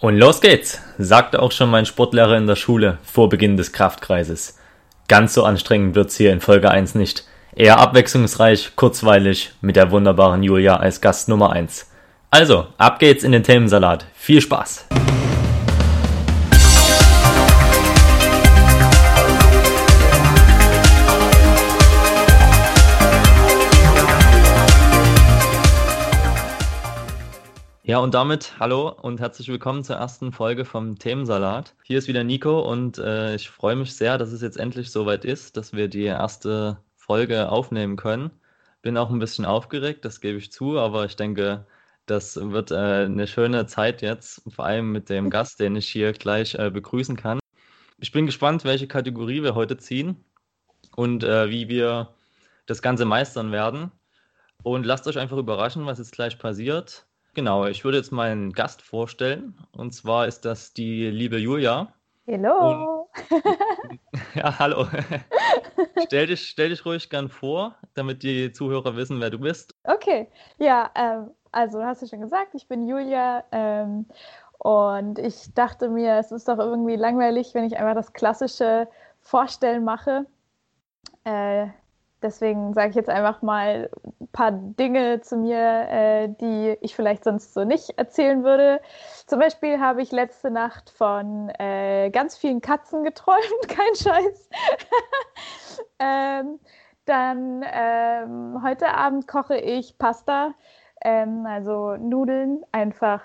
Und 0.00 0.16
los 0.16 0.40
geht's, 0.40 0.80
sagte 0.96 1.42
auch 1.42 1.52
schon 1.52 1.70
mein 1.70 1.84
Sportlehrer 1.84 2.38
in 2.38 2.46
der 2.46 2.56
Schule 2.56 2.96
vor 3.02 3.28
Beginn 3.28 3.58
des 3.58 3.72
Kraftkreises. 3.72 4.58
Ganz 5.08 5.34
so 5.34 5.44
anstrengend 5.44 5.94
wird's 5.94 6.16
hier 6.16 6.32
in 6.32 6.40
Folge 6.40 6.70
1 6.70 6.94
nicht. 6.94 7.24
Eher 7.54 7.78
abwechslungsreich, 7.78 8.76
kurzweilig, 8.76 9.52
mit 9.60 9.76
der 9.76 9.90
wunderbaren 9.90 10.42
Julia 10.42 10.76
als 10.76 11.02
Gast 11.02 11.28
Nummer 11.28 11.52
1. 11.52 11.90
Also, 12.30 12.68
ab 12.78 12.98
geht's 12.98 13.24
in 13.24 13.32
den 13.32 13.42
Themensalat. 13.42 14.06
Viel 14.14 14.40
Spaß! 14.40 14.86
Ja, 27.90 27.98
und 27.98 28.14
damit 28.14 28.60
hallo 28.60 28.88
und 28.88 29.18
herzlich 29.18 29.48
willkommen 29.48 29.82
zur 29.82 29.96
ersten 29.96 30.30
Folge 30.30 30.64
vom 30.64 30.96
Themensalat. 31.00 31.74
Hier 31.82 31.98
ist 31.98 32.06
wieder 32.06 32.22
Nico 32.22 32.60
und 32.60 32.98
äh, 32.98 33.34
ich 33.34 33.50
freue 33.50 33.74
mich 33.74 33.96
sehr, 33.96 34.16
dass 34.16 34.30
es 34.30 34.42
jetzt 34.42 34.58
endlich 34.58 34.92
soweit 34.92 35.24
ist, 35.24 35.56
dass 35.56 35.72
wir 35.72 35.88
die 35.88 36.04
erste 36.04 36.78
Folge 36.94 37.50
aufnehmen 37.50 37.96
können. 37.96 38.30
Bin 38.80 38.96
auch 38.96 39.10
ein 39.10 39.18
bisschen 39.18 39.44
aufgeregt, 39.44 40.04
das 40.04 40.20
gebe 40.20 40.38
ich 40.38 40.52
zu, 40.52 40.78
aber 40.78 41.04
ich 41.04 41.16
denke, 41.16 41.66
das 42.06 42.36
wird 42.36 42.70
äh, 42.70 42.76
eine 43.06 43.26
schöne 43.26 43.66
Zeit 43.66 44.02
jetzt, 44.02 44.42
vor 44.48 44.66
allem 44.66 44.92
mit 44.92 45.10
dem 45.10 45.28
Gast, 45.28 45.58
den 45.58 45.74
ich 45.74 45.88
hier 45.88 46.12
gleich 46.12 46.54
äh, 46.54 46.70
begrüßen 46.70 47.16
kann. 47.16 47.40
Ich 47.98 48.12
bin 48.12 48.24
gespannt, 48.24 48.62
welche 48.62 48.86
Kategorie 48.86 49.42
wir 49.42 49.56
heute 49.56 49.78
ziehen 49.78 50.24
und 50.94 51.24
äh, 51.24 51.50
wie 51.50 51.68
wir 51.68 52.14
das 52.66 52.82
Ganze 52.82 53.04
meistern 53.04 53.50
werden. 53.50 53.90
Und 54.62 54.86
lasst 54.86 55.08
euch 55.08 55.18
einfach 55.18 55.38
überraschen, 55.38 55.86
was 55.86 55.98
jetzt 55.98 56.12
gleich 56.12 56.38
passiert. 56.38 57.09
Genau, 57.34 57.66
ich 57.66 57.84
würde 57.84 57.98
jetzt 57.98 58.10
meinen 58.10 58.52
Gast 58.52 58.82
vorstellen. 58.82 59.54
Und 59.72 59.94
zwar 59.94 60.26
ist 60.26 60.44
das 60.44 60.72
die 60.72 61.08
liebe 61.10 61.38
Julia. 61.38 61.92
Hallo. 62.26 63.08
ja, 64.34 64.58
hallo. 64.58 64.86
stell, 66.06 66.26
dich, 66.26 66.48
stell 66.48 66.68
dich 66.70 66.84
ruhig 66.84 67.08
gern 67.08 67.28
vor, 67.28 67.76
damit 67.94 68.22
die 68.22 68.52
Zuhörer 68.52 68.96
wissen, 68.96 69.20
wer 69.20 69.30
du 69.30 69.38
bist. 69.38 69.74
Okay, 69.84 70.28
ja, 70.58 70.90
ähm, 70.94 71.30
also 71.52 71.82
hast 71.82 72.02
du 72.02 72.06
schon 72.06 72.20
gesagt, 72.20 72.54
ich 72.54 72.68
bin 72.68 72.86
Julia. 72.86 73.44
Ähm, 73.52 74.06
und 74.58 75.18
ich 75.18 75.54
dachte 75.54 75.88
mir, 75.88 76.16
es 76.18 76.32
ist 76.32 76.48
doch 76.48 76.58
irgendwie 76.58 76.96
langweilig, 76.96 77.54
wenn 77.54 77.64
ich 77.64 77.78
einfach 77.78 77.94
das 77.94 78.12
klassische 78.12 78.88
Vorstellen 79.20 79.84
mache. 79.84 80.26
Äh, 81.24 81.68
Deswegen 82.22 82.74
sage 82.74 82.90
ich 82.90 82.96
jetzt 82.96 83.08
einfach 83.08 83.42
mal 83.42 83.90
ein 84.20 84.28
paar 84.28 84.52
Dinge 84.52 85.20
zu 85.20 85.36
mir, 85.36 85.58
äh, 85.58 86.28
die 86.40 86.76
ich 86.80 86.94
vielleicht 86.94 87.24
sonst 87.24 87.54
so 87.54 87.64
nicht 87.64 87.98
erzählen 87.98 88.44
würde. 88.44 88.80
Zum 89.26 89.38
Beispiel 89.38 89.80
habe 89.80 90.02
ich 90.02 90.12
letzte 90.12 90.50
Nacht 90.50 90.90
von 90.90 91.48
äh, 91.58 92.10
ganz 92.10 92.36
vielen 92.36 92.60
Katzen 92.60 93.04
geträumt, 93.04 93.40
kein 93.68 93.94
Scheiß. 93.94 94.50
ähm, 95.98 96.60
dann 97.06 97.64
ähm, 97.72 98.62
heute 98.62 98.94
Abend 98.94 99.26
koche 99.26 99.56
ich 99.56 99.96
Pasta, 99.98 100.54
ähm, 101.02 101.46
also 101.46 101.96
Nudeln, 101.96 102.62
einfach 102.72 103.22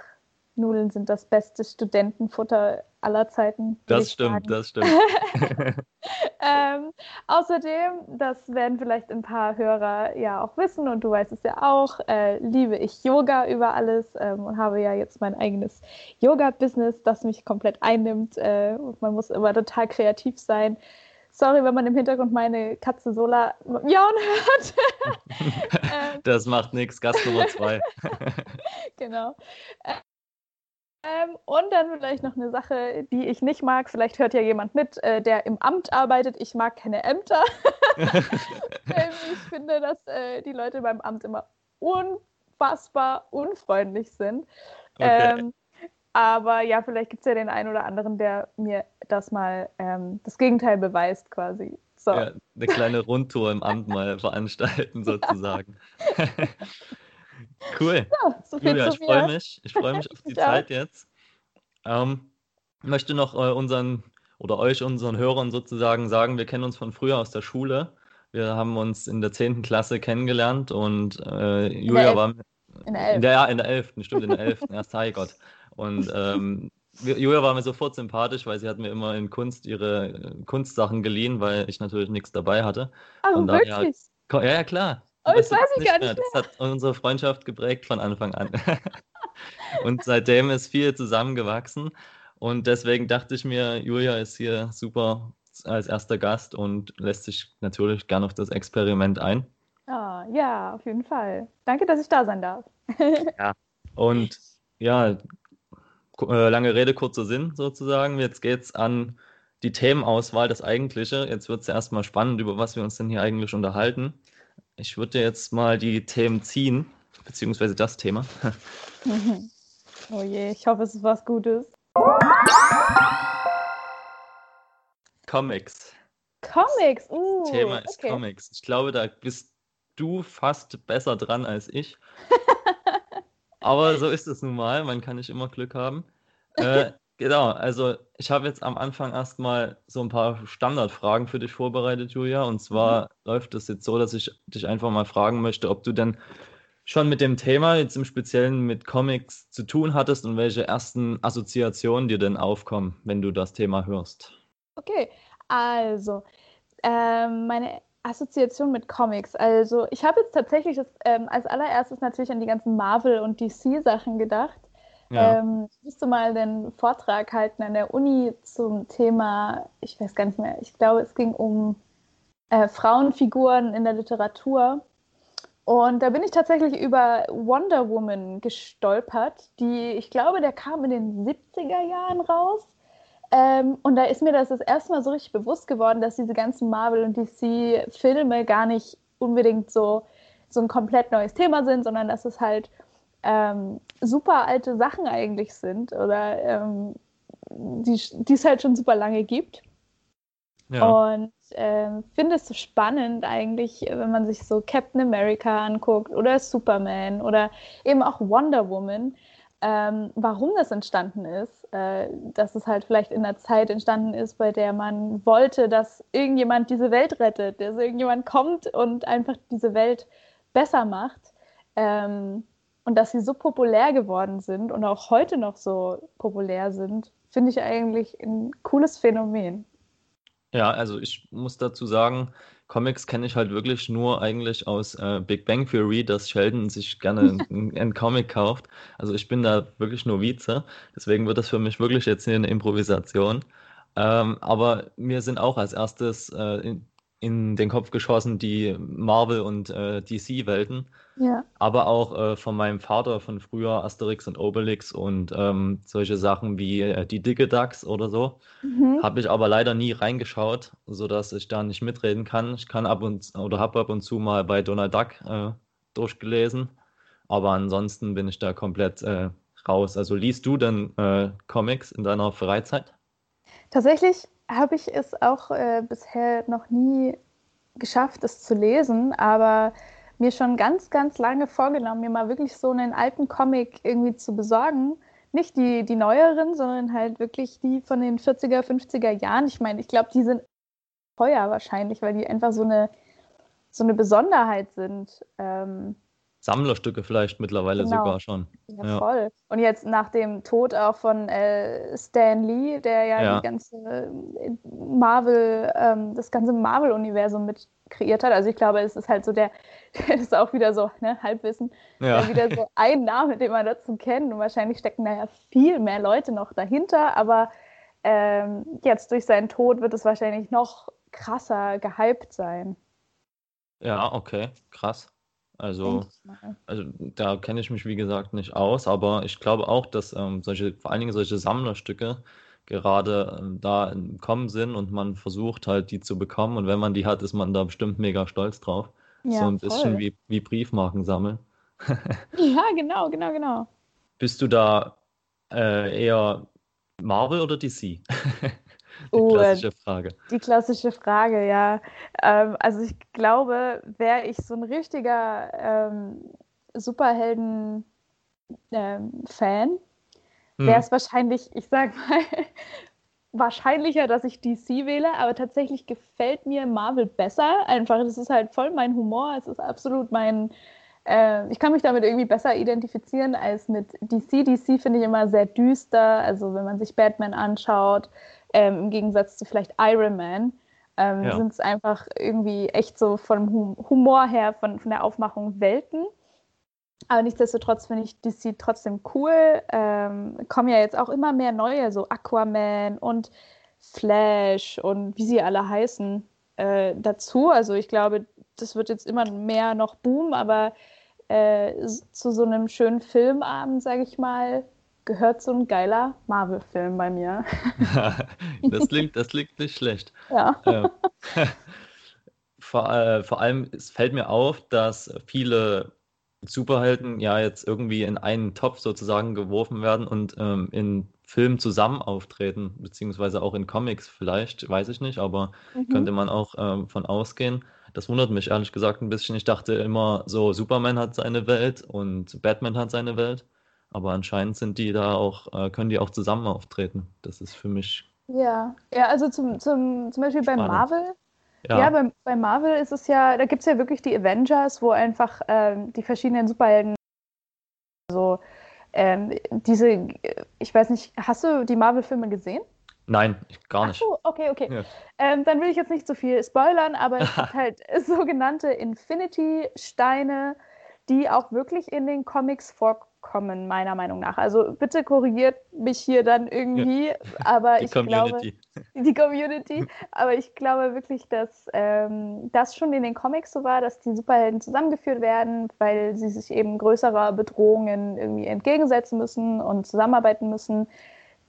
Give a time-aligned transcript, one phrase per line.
[0.55, 3.79] Nudeln sind das beste Studentenfutter aller Zeiten.
[3.85, 4.47] Das stimmt, sagen.
[4.47, 4.87] das stimmt.
[6.41, 6.91] ähm,
[7.27, 11.61] außerdem, das werden vielleicht ein paar Hörer ja auch wissen und du weißt es ja
[11.61, 15.81] auch, äh, liebe ich Yoga über alles ähm, und habe ja jetzt mein eigenes
[16.19, 20.77] Yoga-Business, das mich komplett einnimmt äh, und man muss immer total kreativ sein.
[21.31, 24.73] Sorry, wenn man im Hintergrund meine Katze Sola jauen hört.
[25.91, 27.79] Ähm, das macht nichts, Gast Nummer zwei.
[28.97, 29.35] genau.
[31.05, 33.89] Äh, ähm, und dann vielleicht noch eine Sache, die ich nicht mag.
[33.89, 36.35] Vielleicht hört ja jemand mit, äh, der im Amt arbeitet.
[36.39, 37.43] Ich mag keine Ämter.
[37.97, 41.47] ähm, ich finde, dass äh, die Leute beim Amt immer
[41.79, 44.45] unfassbar unfreundlich sind.
[44.97, 45.39] Okay.
[45.39, 45.53] Ähm,
[46.13, 50.21] aber ja, vielleicht gibt es ja den einen oder anderen, der mir das mal ähm,
[50.23, 51.77] das Gegenteil beweist, quasi.
[51.97, 52.11] So.
[52.11, 55.75] Ja, eine kleine Rundtour im Amt mal veranstalten, sozusagen.
[57.79, 58.07] Cool.
[58.23, 59.61] Ja, so Julia, ich freue mich.
[59.63, 61.07] Ich freue mich auf die Zeit jetzt.
[61.85, 62.31] Ähm,
[62.81, 64.03] möchte noch äh, unseren
[64.37, 67.93] oder euch, unseren Hörern sozusagen sagen, wir kennen uns von früher aus der Schule.
[68.31, 69.61] Wir haben uns in der 10.
[69.61, 72.33] Klasse kennengelernt und äh, Julia war
[72.85, 73.15] in der 11.
[73.15, 73.93] In der, ja, in der 11.
[74.01, 74.63] Stimmt, in der 11.
[74.69, 75.35] Erst Gott.
[75.75, 76.71] Und ähm,
[77.01, 81.03] Julia war mir sofort sympathisch, weil sie hat mir immer in Kunst ihre äh, Kunstsachen
[81.03, 82.91] geliehen, weil ich natürlich nichts dabei hatte.
[83.23, 83.69] Oh, wirklich?
[84.27, 85.04] Daher, ja, ja, klar.
[85.25, 86.13] Oh, das, weiß ich gar nicht mehr.
[86.15, 88.49] Das hat unsere Freundschaft geprägt von Anfang an.
[89.83, 91.91] und seitdem ist viel zusammengewachsen.
[92.37, 95.31] Und deswegen dachte ich mir, Julia ist hier super
[95.63, 99.47] als erster Gast und lässt sich natürlich gerne auf das Experiment ein.
[99.87, 101.47] Oh, ja, auf jeden Fall.
[101.65, 102.65] Danke, dass ich da sein darf.
[103.39, 103.53] ja,
[103.95, 104.37] und
[104.79, 105.17] ja,
[106.21, 108.19] äh, lange Rede, kurzer Sinn sozusagen.
[108.19, 109.17] Jetzt geht es an
[109.63, 111.25] die Themenauswahl, das Eigentliche.
[111.27, 114.13] Jetzt wird es erstmal spannend, über was wir uns denn hier eigentlich unterhalten.
[114.77, 116.85] Ich würde jetzt mal die Themen ziehen,
[117.23, 118.25] beziehungsweise das Thema.
[120.11, 121.65] oh je, ich hoffe, es ist was Gutes.
[125.27, 125.93] Comics.
[126.41, 127.43] Comics, uh.
[127.43, 128.09] Das Thema ist okay.
[128.09, 128.49] Comics.
[128.51, 129.53] Ich glaube, da bist
[129.95, 131.97] du fast besser dran als ich.
[133.61, 134.83] Aber so ist es nun mal.
[134.83, 136.03] Man kann nicht immer Glück haben.
[136.57, 141.53] Äh, Genau, also ich habe jetzt am Anfang erstmal so ein paar Standardfragen für dich
[141.53, 142.43] vorbereitet, Julia.
[142.43, 143.07] Und zwar mhm.
[143.23, 146.17] läuft es jetzt so, dass ich dich einfach mal fragen möchte, ob du denn
[146.83, 151.17] schon mit dem Thema, jetzt im Speziellen mit Comics, zu tun hattest und welche ersten
[151.21, 154.33] Assoziationen dir denn aufkommen, wenn du das Thema hörst.
[154.75, 155.09] Okay,
[155.47, 156.23] also
[156.83, 159.35] ähm, meine Assoziation mit Comics.
[159.35, 163.39] Also ich habe jetzt tatsächlich das, ähm, als allererstes natürlich an die ganzen Marvel- und
[163.39, 164.59] DC-Sachen gedacht.
[165.09, 165.39] Ja.
[165.39, 170.25] Ähm, ich musste mal den Vortrag halten an der Uni zum Thema, ich weiß gar
[170.25, 171.75] nicht mehr, ich glaube, es ging um
[172.49, 174.81] äh, Frauenfiguren in der Literatur.
[175.63, 180.91] Und da bin ich tatsächlich über Wonder Woman gestolpert, die, ich glaube, der kam in
[180.91, 182.63] den 70er Jahren raus.
[183.31, 186.33] Ähm, und da ist mir das das erste Mal so richtig bewusst geworden, dass diese
[186.33, 190.03] ganzen Marvel- und DC-Filme gar nicht unbedingt so,
[190.49, 192.69] so ein komplett neues Thema sind, sondern dass es halt
[193.23, 196.95] ähm, super alte Sachen eigentlich sind oder ähm,
[197.49, 199.61] die es halt schon super lange gibt.
[200.69, 201.11] Ja.
[201.11, 206.39] Und äh, finde es so spannend eigentlich, wenn man sich so Captain America anguckt oder
[206.39, 207.51] Superman oder
[207.83, 209.15] eben auch Wonder Woman,
[209.61, 211.71] ähm, warum das entstanden ist.
[211.71, 216.03] Äh, dass es halt vielleicht in einer Zeit entstanden ist, bei der man wollte, dass
[216.11, 220.07] irgendjemand diese Welt rettet, dass irgendjemand kommt und einfach diese Welt
[220.53, 221.33] besser macht.
[221.75, 222.43] Ähm,
[222.85, 227.49] und dass sie so populär geworden sind und auch heute noch so populär sind, finde
[227.51, 229.65] ich eigentlich ein cooles Phänomen.
[230.53, 232.31] Ja, also ich muss dazu sagen,
[232.67, 236.99] Comics kenne ich halt wirklich nur eigentlich aus äh, Big Bang Theory, dass Sheldon sich
[236.99, 238.67] gerne einen Comic kauft.
[238.97, 240.63] Also ich bin da wirklich nur Vize.
[240.95, 243.43] Deswegen wird das für mich wirklich jetzt hier eine Improvisation.
[243.95, 246.85] Ähm, aber mir sind auch als erstes äh, in,
[247.25, 250.87] in den Kopf geschossen die Marvel- und äh, DC-Welten.
[251.17, 251.43] Ja.
[251.57, 256.59] Aber auch äh, von meinem Vater von früher Asterix und Obelix und ähm, solche Sachen
[256.59, 258.39] wie äh, die Dicke Ducks oder so.
[258.61, 259.01] Mhm.
[259.01, 262.53] Habe ich aber leider nie reingeschaut, sodass ich da nicht mitreden kann.
[262.53, 265.51] Ich kann ab und oder habe ab und zu mal bei Donald Duck äh,
[265.95, 266.69] durchgelesen.
[267.27, 269.29] Aber ansonsten bin ich da komplett äh,
[269.67, 269.97] raus.
[269.97, 272.93] Also liest du denn äh, Comics in deiner Freizeit?
[273.71, 277.17] Tatsächlich habe ich es auch äh, bisher noch nie
[277.75, 279.73] geschafft, es zu lesen, aber
[280.17, 284.35] mir schon ganz, ganz lange vorgenommen, mir mal wirklich so einen alten Comic irgendwie zu
[284.35, 284.97] besorgen.
[285.33, 289.47] Nicht die, die neueren, sondern halt wirklich die von den 40er, 50er Jahren.
[289.47, 290.41] Ich meine, ich glaube, die sind
[291.17, 292.89] teuer wahrscheinlich, weil die einfach so eine,
[293.71, 295.25] so eine Besonderheit sind.
[295.37, 295.95] Ähm,
[296.45, 297.97] Sammlerstücke vielleicht mittlerweile genau.
[297.97, 298.45] sogar schon.
[298.67, 299.31] Ja, ja, voll.
[299.49, 303.35] Und jetzt nach dem Tod auch von äh, Stan Lee, der ja, ja.
[303.37, 308.31] die ganze äh, Marvel, ähm, das ganze Marvel-Universum mit kreiert hat.
[308.31, 309.49] Also ich glaube, es ist halt so der,
[310.07, 312.27] das ist auch wieder so, ne, Halbwissen, ja.
[312.29, 314.31] wieder so ein Name, den man dazu kennt.
[314.31, 317.49] Und wahrscheinlich stecken da ja viel mehr Leute noch dahinter, aber
[318.03, 322.75] ähm, jetzt durch seinen Tod wird es wahrscheinlich noch krasser gehypt sein.
[323.79, 325.07] Ja, okay, krass.
[325.57, 326.05] Also,
[326.65, 330.43] also da kenne ich mich wie gesagt nicht aus, aber ich glaube auch, dass ähm,
[330.43, 332.23] solche, vor allen Dingen solche Sammlerstücke
[332.65, 336.79] gerade ähm, da im Kommen sind und man versucht halt die zu bekommen und wenn
[336.79, 338.89] man die hat, ist man da bestimmt mega stolz drauf.
[339.23, 339.69] Ja, so ein voll.
[339.69, 341.39] bisschen wie, wie Briefmarken sammeln.
[342.37, 343.67] ja, genau, genau, genau.
[344.17, 344.97] Bist du da
[345.51, 346.47] äh, eher
[347.01, 347.99] Marvel oder DC?
[349.13, 350.09] Die oh, klassische Frage.
[350.31, 351.81] Die klassische Frage, ja.
[352.21, 356.21] Ähm, also ich glaube, wäre ich so ein richtiger ähm,
[356.73, 357.83] Superhelden-Fan,
[358.71, 359.79] ähm,
[360.57, 360.91] wäre es hm.
[360.91, 362.19] wahrscheinlich, ich sag mal,
[363.39, 367.67] wahrscheinlicher, dass ich DC wähle, aber tatsächlich gefällt mir Marvel besser.
[367.67, 370.49] Einfach, das ist halt voll mein Humor, es ist absolut mein,
[371.05, 374.45] äh, ich kann mich damit irgendwie besser identifizieren als mit DC.
[374.45, 378.09] DC finde ich immer sehr düster, also wenn man sich Batman anschaut,
[378.53, 380.53] ähm, im Gegensatz zu vielleicht Iron Man,
[380.97, 381.35] ähm, ja.
[381.35, 386.05] sind es einfach irgendwie echt so vom Humor her, von, von der Aufmachung Welten.
[387.07, 389.61] Aber nichtsdestotrotz finde ich DC trotzdem cool.
[389.71, 393.29] Ähm, kommen ja jetzt auch immer mehr neue, so Aquaman und
[393.79, 397.49] Flash und wie sie alle heißen, äh, dazu.
[397.49, 398.25] Also ich glaube,
[398.57, 400.73] das wird jetzt immer mehr noch boomen, aber
[401.27, 401.73] äh,
[402.11, 404.65] zu so einem schönen Filmabend, sage ich mal,
[405.05, 407.45] gehört so ein geiler Marvel-Film bei mir.
[408.63, 410.11] das, klingt, das klingt nicht schlecht.
[410.29, 410.59] Ja.
[410.65, 410.89] Äh,
[412.59, 415.93] vor, äh, vor allem, es fällt mir auf, dass viele
[416.41, 422.01] Superhelden ja jetzt irgendwie in einen Topf sozusagen geworfen werden und ähm, in Filmen zusammen
[422.01, 425.89] auftreten, beziehungsweise auch in Comics vielleicht, weiß ich nicht, aber mhm.
[425.89, 427.65] könnte man auch ähm, von ausgehen.
[427.95, 429.37] Das wundert mich ehrlich gesagt ein bisschen.
[429.37, 433.45] Ich dachte immer so, Superman hat seine Welt und Batman hat seine Welt.
[433.89, 437.07] Aber anscheinend sind die da auch, äh, können die auch zusammen auftreten.
[437.21, 438.11] Das ist für mich.
[438.27, 441.13] Ja, ja, also zum, zum, zum Beispiel bei Marvel.
[441.69, 444.81] Ja, ja bei, bei, Marvel ist es ja, da gibt es ja wirklich die Avengers,
[444.81, 446.95] wo einfach ähm, die verschiedenen Superhelden
[448.11, 448.39] so
[448.91, 450.09] ähm, diese,
[450.59, 452.61] ich weiß nicht, hast du die Marvel-Filme gesehen?
[453.07, 453.35] Nein,
[453.69, 453.99] gar nicht.
[453.99, 454.67] So, okay, okay.
[454.71, 454.83] Ja.
[455.17, 460.55] Ähm, dann will ich jetzt nicht so viel spoilern, aber es gibt halt sogenannte Infinity-Steine,
[461.09, 464.37] die auch wirklich in den Comics vorkommen kommen, meiner Meinung nach.
[464.37, 467.15] Also bitte korrigiert mich hier dann irgendwie, ja.
[467.43, 468.53] aber die ich Community.
[468.53, 473.63] glaube, die Community, aber ich glaube wirklich, dass ähm, das schon in den Comics so
[473.63, 479.59] war, dass die Superhelden zusammengeführt werden, weil sie sich eben größerer Bedrohungen irgendwie entgegensetzen müssen
[479.59, 480.87] und zusammenarbeiten müssen.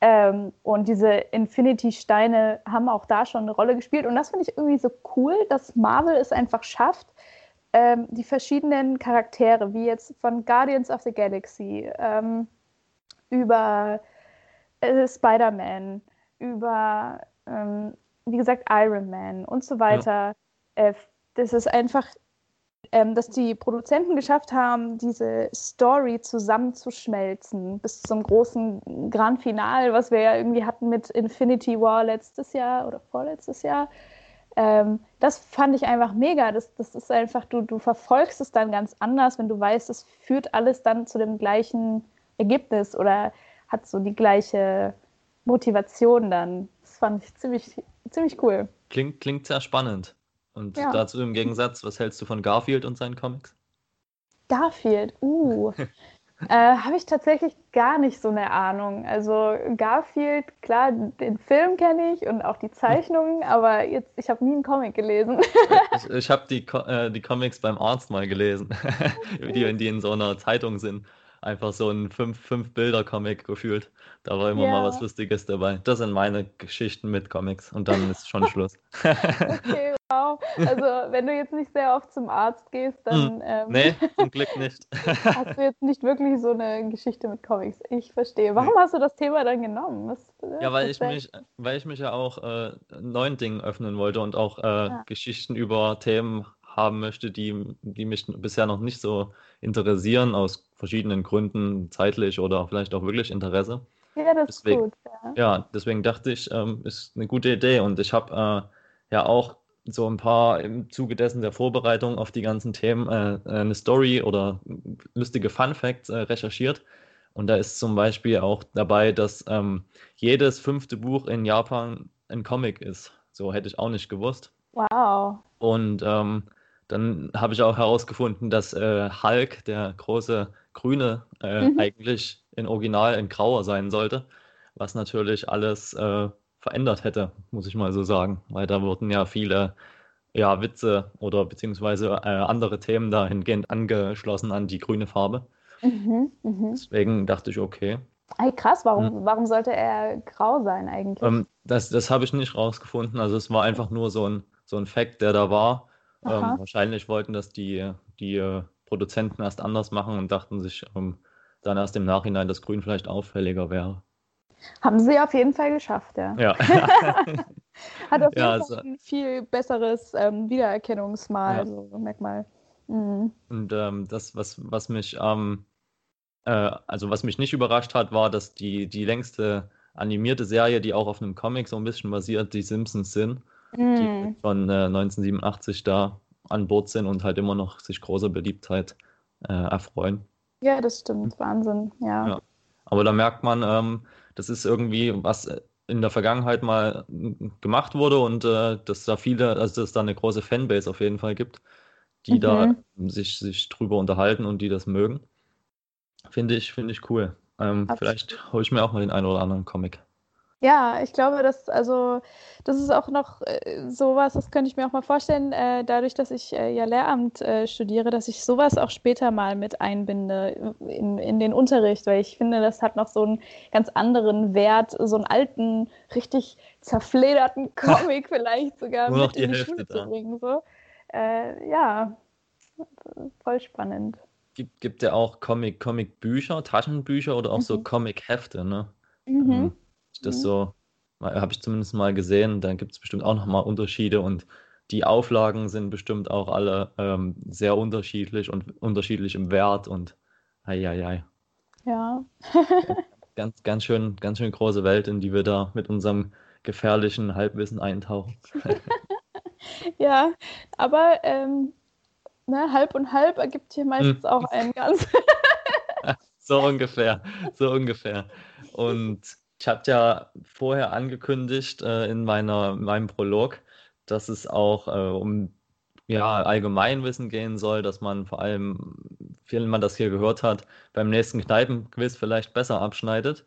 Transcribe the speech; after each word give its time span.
Ähm, 0.01 0.53
und 0.63 0.89
diese 0.89 1.09
Infinity-Steine 1.09 2.61
haben 2.69 2.89
auch 2.89 3.07
da 3.07 3.25
schon 3.25 3.43
eine 3.43 3.53
Rolle 3.53 3.77
gespielt. 3.77 4.07
Und 4.07 4.15
das 4.15 4.31
finde 4.31 4.45
ich 4.49 4.57
irgendwie 4.57 4.79
so 4.79 4.91
cool, 5.17 5.35
dass 5.49 5.75
Marvel 5.75 6.17
es 6.17 6.33
einfach 6.33 6.63
schafft, 6.63 7.07
ähm, 7.73 8.07
die 8.11 8.25
verschiedenen 8.25 8.99
Charaktere, 8.99 9.73
wie 9.73 9.87
jetzt 9.87 10.15
von 10.21 10.45
Guardians 10.45 10.91
of 10.91 11.03
the 11.03 11.13
Galaxy 11.13 11.91
ähm, 11.99 12.47
über 13.31 14.01
äh, 14.81 15.09
Spider-Man, 15.09 16.03
über, 16.39 17.21
ähm, 17.47 17.95
wie 18.27 18.37
gesagt, 18.37 18.65
Iron 18.71 19.11
Man 19.11 19.45
und 19.45 19.65
so 19.65 19.79
weiter. 19.81 20.35
Ja. 20.79 20.89
Äh, 20.89 20.95
das 21.35 21.53
ist 21.53 21.73
einfach, 21.73 22.07
ähm, 22.93 23.15
dass 23.15 23.29
die 23.29 23.55
Produzenten 23.55 24.17
geschafft 24.17 24.53
haben, 24.53 24.99
diese 24.99 25.51
Story 25.55 26.21
zusammenzuschmelzen 26.21 27.79
bis 27.81 28.03
zum 28.03 28.23
großen 28.23 29.11
Grand 29.11 29.43
Final, 29.43 29.93
was 29.93 30.11
wir 30.11 30.21
ja 30.21 30.37
irgendwie 30.37 30.65
hatten 30.65 30.89
mit 30.89 31.11
Infinity 31.11 31.81
War 31.81 32.05
letztes 32.05 32.53
Jahr 32.53 32.87
oder 32.87 33.01
vorletztes 33.11 33.63
Jahr. 33.63 33.89
Ähm, 34.57 35.01
das 35.21 35.39
fand 35.39 35.77
ich 35.77 35.85
einfach 35.87 36.15
mega. 36.15 36.53
Das, 36.53 36.75
das 36.75 36.95
ist 36.95 37.11
einfach, 37.11 37.45
du, 37.45 37.61
du 37.61 37.79
verfolgst 37.79 38.41
es 38.41 38.53
dann 38.53 38.71
ganz 38.71 38.97
anders, 39.01 39.39
wenn 39.39 39.49
du 39.49 39.59
weißt, 39.59 39.91
es 39.91 40.07
führt 40.21 40.55
alles 40.55 40.83
dann 40.83 41.07
zu 41.07 41.19
dem 41.19 41.39
gleichen 41.39 42.05
Ergebnis 42.39 42.97
oder 42.97 43.33
hat 43.69 43.87
so 43.87 43.99
die 43.99 44.15
gleiche 44.15 44.95
Motivation 45.45 46.31
dann. 46.31 46.69
Das 46.83 46.99
fand 46.99 47.25
ich 47.25 47.35
ziemlich, 47.35 47.83
ziemlich 48.11 48.43
cool. 48.43 48.69
Klingt, 48.89 49.21
klingt 49.21 49.47
sehr 49.47 49.61
spannend. 49.61 50.15
Und 50.57 50.79
ja. 50.79 50.91
dazu 50.91 51.21
im 51.21 51.35
Gegensatz, 51.35 51.85
was 51.85 52.01
hältst 52.01 52.21
du 52.23 52.25
von 52.25 52.41
Garfield 52.41 52.87
und 52.87 52.97
seinen 52.97 53.15
Comics? 53.15 53.55
Garfield, 54.49 55.13
uh. 55.21 55.71
äh, 56.49 56.77
Habe 56.77 56.97
ich 56.97 57.05
tatsächlich 57.05 57.55
gar 57.73 57.99
nicht 57.99 58.19
so 58.23 58.31
eine 58.31 58.51
Ahnung. 58.51 59.05
Also 59.05 59.55
Garfield, 59.77 60.47
klar, 60.63 60.93
den 60.93 61.37
Film 61.37 61.77
kenne 61.77 62.15
ich 62.15 62.27
und 62.27 62.41
auch 62.41 62.57
die 62.57 62.71
Zeichnungen, 62.71 63.43
aber 63.45 63.85
jetzt, 63.85 64.11
ich 64.17 64.31
habe 64.31 64.43
nie 64.43 64.53
einen 64.53 64.63
Comic 64.63 64.95
gelesen. 64.95 65.41
ich 65.95 66.09
ich 66.11 66.31
habe 66.31 66.47
die, 66.49 66.67
äh, 66.67 67.11
die 67.11 67.21
Comics 67.21 67.61
beim 67.61 67.77
Arzt 67.77 68.11
mal 68.11 68.27
gelesen, 68.27 68.71
die, 69.55 69.77
die 69.77 69.89
in 69.89 70.01
so 70.01 70.13
einer 70.13 70.39
Zeitung 70.39 70.79
sind 70.79 71.05
einfach 71.47 71.73
so 71.73 71.91
ein 71.91 72.11
Fünf-Bilder-Comic 72.11 73.39
fünf 73.39 73.47
gefühlt. 73.47 73.91
Da 74.25 74.39
war 74.39 74.51
immer 74.51 74.65
ja. 74.65 74.71
mal 74.71 74.85
was 74.85 75.01
Lustiges 75.01 75.47
dabei. 75.47 75.79
Das 75.85 75.99
sind 75.99 76.11
meine 76.11 76.45
Geschichten 76.59 77.11
mit 77.11 77.31
Comics 77.31 77.73
und 77.73 77.89
dann 77.89 78.11
ist 78.11 78.29
schon 78.29 78.47
Schluss. 78.49 78.75
okay, 79.03 79.95
wow. 80.11 80.39
Also, 80.59 81.13
wenn 81.13 81.27
du 81.27 81.33
jetzt 81.33 81.53
nicht 81.53 81.73
sehr 81.73 81.95
oft 81.95 82.13
zum 82.13 82.29
Arzt 82.29 82.71
gehst, 82.73 82.99
dann. 83.05 83.41
Hm. 83.41 83.43
Ähm, 83.45 83.67
nee, 83.69 83.95
zum 84.19 84.31
Glück 84.31 84.49
nicht. 84.59 84.87
hast 85.25 85.57
du 85.57 85.63
jetzt 85.63 85.81
nicht 85.81 86.03
wirklich 86.03 86.41
so 86.41 86.51
eine 86.51 86.89
Geschichte 86.91 87.29
mit 87.29 87.43
Comics. 87.45 87.79
Ich 87.91 88.13
verstehe. 88.13 88.55
Warum 88.55 88.75
nee. 88.75 88.81
hast 88.81 88.95
du 88.95 88.99
das 88.99 89.15
Thema 89.15 89.45
dann 89.45 89.63
genommen? 89.63 90.09
Was, 90.09 90.35
ja, 90.61 90.73
weil 90.73 90.91
ich, 90.91 90.99
mich, 90.99 91.31
weil 91.57 91.77
ich 91.77 91.85
mich 91.85 92.01
ja 92.01 92.13
auch 92.13 92.43
äh, 92.43 92.73
neuen 93.01 93.37
Dingen 93.37 93.61
öffnen 93.61 93.97
wollte 93.97 94.21
und 94.21 94.35
auch 94.35 94.59
äh, 94.59 94.63
ja. 94.63 95.03
Geschichten 95.07 95.55
über 95.55 96.01
Themen 96.01 96.45
haben 96.65 97.01
möchte, 97.01 97.31
die, 97.31 97.77
die 97.83 98.05
mich 98.05 98.27
bisher 98.27 98.67
noch 98.67 98.81
nicht 98.81 99.01
so 99.01 99.33
interessieren, 99.61 100.35
aus 100.35 100.66
verschiedenen 100.77 101.23
Gründen, 101.23 101.91
zeitlich 101.91 102.39
oder 102.39 102.69
vielleicht 102.69 102.95
auch 102.95 103.03
wirklich 103.03 103.31
Interesse. 103.31 103.81
Ja, 104.15 104.35
das 104.35 104.47
deswegen, 104.47 104.85
ist 104.85 104.85
gut. 104.85 104.95
Ja. 105.05 105.33
ja, 105.37 105.69
deswegen 105.75 106.03
dachte 106.03 106.33
ich, 106.33 106.51
ähm, 106.51 106.81
ist 106.85 107.13
eine 107.17 107.27
gute 107.27 107.51
Idee. 107.51 107.81
Und 107.81 107.99
ich 107.99 108.13
habe 108.13 108.69
äh, 109.11 109.15
ja 109.15 109.27
auch 109.27 109.57
so 109.85 110.09
ein 110.09 110.17
paar 110.17 110.61
im 110.61 110.91
Zuge 110.91 111.17
dessen 111.17 111.43
der 111.43 111.53
Vorbereitung 111.53 112.19
auf 112.19 112.33
die 112.33 112.43
ganzen 112.43 112.73
Themen 112.73 113.09
äh, 113.09 113.39
eine 113.49 113.75
Story 113.75 114.23
oder 114.23 114.61
lustige 115.15 115.51
Fun 115.51 115.75
Facts 115.75 116.09
äh, 116.09 116.17
recherchiert. 116.17 116.83
Und 117.35 117.49
da 117.49 117.57
ist 117.57 117.79
zum 117.79 117.95
Beispiel 117.95 118.39
auch 118.39 118.65
dabei, 118.75 119.13
dass 119.13 119.45
ähm, 119.49 119.85
jedes 120.17 120.59
fünfte 120.59 120.97
Buch 120.97 121.27
in 121.27 121.45
Japan 121.45 122.09
ein 122.29 122.43
Comic 122.43 122.81
ist. 122.81 123.13
So 123.33 123.53
hätte 123.53 123.69
ich 123.69 123.79
auch 123.79 123.91
nicht 123.91 124.09
gewusst. 124.09 124.53
Wow. 124.73 125.39
Und 125.59 126.03
ähm, 126.05 126.45
dann 126.89 127.31
habe 127.37 127.53
ich 127.53 127.63
auch 127.63 127.77
herausgefunden, 127.77 128.49
dass 128.51 128.73
äh, 128.73 129.11
Hulk, 129.11 129.65
der 129.67 129.95
große 129.97 130.49
Grüne, 130.77 131.25
äh, 131.43 131.71
mhm. 131.71 131.79
eigentlich 131.81 132.45
in 132.55 132.69
Original 132.69 133.15
in 133.15 133.29
Grauer 133.29 133.65
sein 133.65 133.91
sollte, 133.91 134.27
was 134.75 134.95
natürlich 134.95 135.49
alles 135.49 135.95
äh, 135.95 136.29
verändert 136.61 137.03
hätte, 137.03 137.33
muss 137.51 137.67
ich 137.67 137.75
mal 137.75 137.93
so 137.93 138.03
sagen, 138.03 138.43
weil 138.51 138.67
da 138.67 138.83
wurden 138.83 139.11
ja 139.11 139.25
viele 139.25 139.75
ja, 140.35 140.61
Witze 140.61 141.11
oder 141.19 141.47
beziehungsweise 141.47 142.21
äh, 142.23 142.29
andere 142.29 142.79
Themen 142.79 143.11
dahingehend 143.11 143.71
angeschlossen 143.71 144.53
an 144.53 144.67
die 144.67 144.79
grüne 144.79 145.07
Farbe. 145.07 145.47
Mhm, 145.83 146.31
mh. 146.43 146.71
Deswegen 146.73 147.27
dachte 147.27 147.51
ich, 147.51 147.59
okay. 147.59 147.99
Ey, 148.39 148.53
krass, 148.53 148.85
warum, 148.85 149.07
hm. 149.07 149.25
warum 149.25 149.47
sollte 149.47 149.73
er 149.73 150.19
grau 150.19 150.63
sein 150.63 150.89
eigentlich? 150.89 151.23
Ähm, 151.23 151.47
das 151.65 151.89
das 151.89 152.11
habe 152.11 152.25
ich 152.25 152.35
nicht 152.35 152.55
rausgefunden. 152.55 153.19
Also 153.19 153.37
es 153.37 153.51
war 153.51 153.63
einfach 153.63 153.89
nur 153.89 154.11
so 154.11 154.29
ein, 154.29 154.45
so 154.67 154.77
ein 154.77 154.87
Fact, 154.87 155.23
der 155.23 155.33
da 155.33 155.49
war. 155.49 155.89
Ähm, 156.25 156.59
wahrscheinlich 156.59 157.09
wollten 157.09 157.33
das 157.33 157.51
die, 157.51 157.93
die 158.19 158.37
äh, 158.37 158.63
Produzenten 158.87 159.43
erst 159.43 159.61
anders 159.61 159.91
machen 159.91 160.19
und 160.19 160.33
dachten 160.33 160.61
sich 160.61 160.85
ähm, 160.95 161.19
dann 161.63 161.77
erst 161.77 161.97
im 161.97 162.05
Nachhinein, 162.05 162.49
dass 162.49 162.63
Grün 162.63 162.83
vielleicht 162.83 163.09
auffälliger 163.09 163.71
wäre. 163.71 164.03
Haben 164.81 164.99
sie 164.99 165.19
auf 165.19 165.35
jeden 165.35 165.53
Fall 165.53 165.73
geschafft, 165.73 166.17
ja. 166.17 166.35
ja. 166.39 166.59
Hat 168.11 168.23
auf 168.23 168.33
jeden 168.35 168.39
ja, 168.39 168.47
Fall 168.47 168.61
also, 168.61 168.77
ein 168.77 168.97
viel 168.99 169.43
besseres 169.43 170.15
ähm, 170.17 170.49
Wiedererkennungsmal, 170.49 171.55
ja. 171.55 171.61
also 171.61 171.99
Merkmal. 171.99 172.47
Mhm. 172.87 173.33
Und 173.49 173.73
ähm, 173.73 174.09
das, 174.09 174.35
was, 174.35 174.57
was 174.71 174.89
mich, 174.89 175.17
ähm, 175.21 175.67
äh, 176.45 176.71
also 176.87 177.11
was 177.11 177.23
mich 177.23 177.39
nicht 177.39 177.53
überrascht 177.53 177.95
hat, 177.95 178.13
war, 178.13 178.31
dass 178.31 178.55
die, 178.55 178.87
die 178.87 179.05
längste 179.05 179.71
animierte 179.95 180.45
Serie, 180.45 180.81
die 180.81 180.95
auch 180.95 181.07
auf 181.07 181.21
einem 181.21 181.35
Comic 181.35 181.69
so 181.69 181.77
ein 181.77 181.85
bisschen 181.85 182.11
basiert, 182.11 182.55
die 182.55 182.63
Simpsons 182.63 183.13
sind 183.13 183.43
die 183.77 183.83
hm. 183.83 184.37
von 184.41 184.69
äh, 184.69 184.85
1987 184.87 185.85
da 185.85 186.21
an 186.49 186.69
Bord 186.69 186.89
sind 186.89 187.07
und 187.07 187.25
halt 187.25 187.39
immer 187.39 187.55
noch 187.55 187.81
sich 187.81 188.01
großer 188.01 188.29
Beliebtheit 188.29 188.97
äh, 189.49 189.53
erfreuen. 189.53 190.23
Ja, 190.61 190.81
das 190.81 191.01
stimmt. 191.01 191.39
Wahnsinn, 191.39 191.93
ja. 192.01 192.29
ja. 192.29 192.43
Aber 192.87 193.05
da 193.05 193.13
merkt 193.13 193.43
man, 193.43 193.63
ähm, 193.63 194.07
das 194.35 194.49
ist 194.49 194.65
irgendwie, 194.65 195.13
was 195.23 195.51
in 195.89 196.01
der 196.01 196.11
Vergangenheit 196.11 196.63
mal 196.63 197.05
gemacht 197.61 197.95
wurde 197.95 198.19
und 198.19 198.45
äh, 198.45 198.79
dass 198.85 199.05
da 199.05 199.17
viele, 199.17 199.51
also 199.51 199.81
dass 199.81 199.91
es 199.91 199.93
da 199.93 200.01
eine 200.01 200.15
große 200.15 200.43
Fanbase 200.43 200.91
auf 200.91 201.01
jeden 201.01 201.19
Fall 201.19 201.35
gibt, 201.35 201.61
die 202.27 202.35
mhm. 202.35 202.41
da 202.41 202.75
sich, 203.07 203.39
sich 203.39 203.69
drüber 203.69 203.99
unterhalten 203.99 204.47
und 204.47 204.59
die 204.59 204.69
das 204.69 204.87
mögen. 204.87 205.21
Finde 206.31 206.57
ich, 206.57 206.73
finde 206.73 206.93
ich 206.93 207.09
cool. 207.09 207.37
Ähm, 207.59 207.89
vielleicht 207.99 208.53
hole 208.53 208.63
ich 208.63 208.73
mir 208.73 208.83
auch 208.83 208.93
mal 208.93 209.01
den 209.01 209.11
einen 209.11 209.27
oder 209.27 209.41
anderen 209.41 209.65
Comic. 209.65 210.01
Ja, 210.61 211.03
ich 211.03 211.13
glaube, 211.13 211.43
dass, 211.43 211.69
also, 211.69 212.23
das 212.65 212.81
ist 212.81 212.91
auch 212.91 213.09
noch 213.09 213.43
äh, 213.43 213.91
sowas, 213.91 214.33
das 214.33 214.51
könnte 214.51 214.71
ich 214.71 214.77
mir 214.77 214.87
auch 214.87 214.93
mal 214.93 215.03
vorstellen, 215.03 215.53
äh, 215.53 215.85
dadurch, 215.85 216.15
dass 216.15 216.31
ich 216.31 216.55
äh, 216.55 216.73
ja 216.73 216.85
Lehramt 216.85 217.43
äh, 217.43 217.67
studiere, 217.67 218.09
dass 218.09 218.27
ich 218.27 218.43
sowas 218.43 218.79
auch 218.79 218.89
später 218.89 219.31
mal 219.31 219.55
mit 219.55 219.83
einbinde 219.83 220.75
in, 220.81 221.19
in 221.19 221.41
den 221.41 221.53
Unterricht, 221.53 222.07
weil 222.07 222.23
ich 222.23 222.39
finde, 222.39 222.63
das 222.63 222.81
hat 222.81 222.97
noch 222.97 223.09
so 223.09 223.23
einen 223.23 223.43
ganz 223.71 223.91
anderen 223.91 224.55
Wert, 224.55 224.97
so 224.99 225.17
einen 225.17 225.27
alten, 225.27 225.91
richtig 226.15 226.57
zerflederten 226.81 227.75
Comic 227.75 228.29
vielleicht 228.29 228.79
sogar 228.79 229.11
Nur 229.11 229.27
mit 229.27 229.37
in 229.37 229.53
die, 229.53 229.59
die 229.59 229.65
Schule 229.65 229.87
zu 229.87 230.07
bringen. 230.07 230.39
So. 230.39 230.63
Äh, 231.13 231.69
ja, 231.69 232.17
voll 233.45 233.61
spannend. 233.61 234.17
Gibt, 234.55 234.81
gibt 234.81 235.03
ja 235.03 235.13
auch 235.13 235.41
Comic, 235.41 235.81
Comic-Bücher, 235.81 236.65
Taschenbücher 236.65 237.37
oder 237.37 237.53
auch 237.53 237.59
mhm. 237.59 237.63
so 237.63 237.83
Comic-Hefte, 237.83 238.65
ne? 238.65 238.89
Mhm. 239.27 239.53
Ähm, 239.53 239.73
das 240.23 240.37
mhm. 240.39 240.41
so, 240.41 240.75
habe 241.21 241.53
ich 241.53 241.61
zumindest 241.61 241.95
mal 241.95 242.15
gesehen. 242.15 242.61
Da 242.61 242.75
gibt 242.75 242.93
es 242.93 242.99
bestimmt 242.99 243.25
auch 243.25 243.35
nochmal 243.35 243.65
Unterschiede 243.65 244.21
und 244.21 244.47
die 244.91 245.05
Auflagen 245.05 245.69
sind 245.69 245.91
bestimmt 245.91 246.31
auch 246.31 246.49
alle 246.49 246.93
ähm, 246.99 247.35
sehr 247.49 247.77
unterschiedlich 247.77 248.53
und 248.53 248.81
unterschiedlich 248.81 249.35
im 249.35 249.51
Wert 249.51 249.89
und 249.89 250.17
ei, 250.65 250.89
ei, 250.89 251.07
ei. 251.07 251.25
Ja. 251.85 252.25
ganz, 253.37 253.63
ganz 253.63 253.85
schön, 253.85 254.17
ganz 254.17 254.39
schön 254.39 254.53
große 254.53 254.85
Welt, 254.85 255.09
in 255.09 255.21
die 255.21 255.33
wir 255.33 255.43
da 255.43 255.71
mit 255.75 255.89
unserem 255.89 256.33
gefährlichen 256.63 257.35
Halbwissen 257.35 257.81
eintauchen. 257.81 258.37
ja, 259.99 260.33
aber 260.77 261.21
ähm, 261.23 261.73
ne, 262.47 262.73
halb 262.73 262.95
und 262.95 263.13
halb 263.13 263.39
ergibt 263.39 263.73
hier 263.73 263.85
meistens 263.85 264.25
hm. 264.25 264.31
auch 264.31 264.45
ein 264.51 264.73
ganz. 264.73 265.07
so 266.39 266.61
ungefähr, 266.61 267.23
so 267.55 267.71
ungefähr. 267.71 268.27
Und 268.73 269.37
ich 269.59 269.69
hatte 269.69 269.91
ja 269.91 270.31
vorher 270.45 270.93
angekündigt 270.93 271.83
äh, 271.83 272.07
in 272.07 272.25
meiner, 272.25 272.73
in 272.75 272.85
meinem 272.85 273.07
Prolog, 273.07 273.61
dass 274.07 274.29
es 274.29 274.47
auch 274.47 274.89
äh, 274.89 275.17
um 275.17 275.53
ja, 276.09 276.43
Allgemeinwissen 276.43 277.29
gehen 277.29 277.59
soll, 277.59 277.83
dass 277.83 278.01
man 278.01 278.27
vor 278.27 278.41
allem, 278.41 278.95
wenn 279.49 279.67
man 279.69 279.81
das 279.81 279.97
hier 279.97 280.11
gehört 280.11 280.43
hat, 280.43 280.67
beim 280.93 281.11
nächsten 281.11 281.41
Kneipenquiz 281.41 282.17
vielleicht 282.17 282.55
besser 282.55 282.81
abschneidet. 282.81 283.45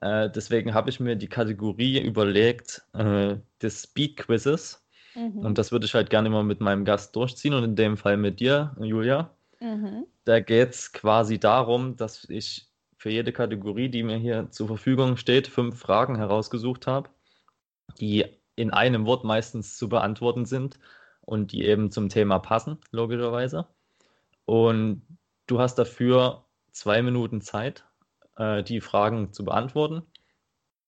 Äh, 0.00 0.30
deswegen 0.30 0.74
habe 0.74 0.90
ich 0.90 1.00
mir 1.00 1.16
die 1.16 1.28
Kategorie 1.28 2.00
überlegt 2.00 2.82
äh, 2.94 3.36
des 3.60 3.82
Speed-Quizzes. 3.82 4.84
Mhm. 5.14 5.40
Und 5.40 5.58
das 5.58 5.72
würde 5.72 5.86
ich 5.86 5.94
halt 5.94 6.08
gerne 6.10 6.30
mal 6.30 6.44
mit 6.44 6.60
meinem 6.60 6.84
Gast 6.84 7.14
durchziehen 7.16 7.54
und 7.54 7.64
in 7.64 7.76
dem 7.76 7.96
Fall 7.96 8.16
mit 8.16 8.40
dir, 8.40 8.74
Julia. 8.80 9.30
Mhm. 9.60 10.06
Da 10.24 10.40
geht 10.40 10.70
es 10.70 10.92
quasi 10.92 11.38
darum, 11.38 11.96
dass 11.96 12.24
ich 12.30 12.67
für 12.98 13.10
jede 13.10 13.32
Kategorie, 13.32 13.88
die 13.88 14.02
mir 14.02 14.16
hier 14.18 14.50
zur 14.50 14.66
Verfügung 14.66 15.16
steht, 15.16 15.46
fünf 15.48 15.78
Fragen 15.78 16.16
herausgesucht 16.16 16.86
habe, 16.86 17.08
die 18.00 18.26
in 18.56 18.70
einem 18.72 19.06
Wort 19.06 19.24
meistens 19.24 19.78
zu 19.78 19.88
beantworten 19.88 20.44
sind. 20.44 20.78
und 21.28 21.52
die 21.52 21.66
eben 21.66 21.90
zum 21.90 22.08
Thema 22.08 22.38
passen, 22.38 22.78
logischerweise. 22.90 23.66
Und 24.46 25.02
du 25.46 25.60
hast 25.60 25.74
dafür 25.74 26.46
zwei 26.72 27.02
Minuten 27.02 27.42
Zeit, 27.42 27.84
äh, 28.36 28.62
die 28.62 28.80
Fragen 28.80 29.30
zu 29.34 29.44
beantworten. 29.44 30.02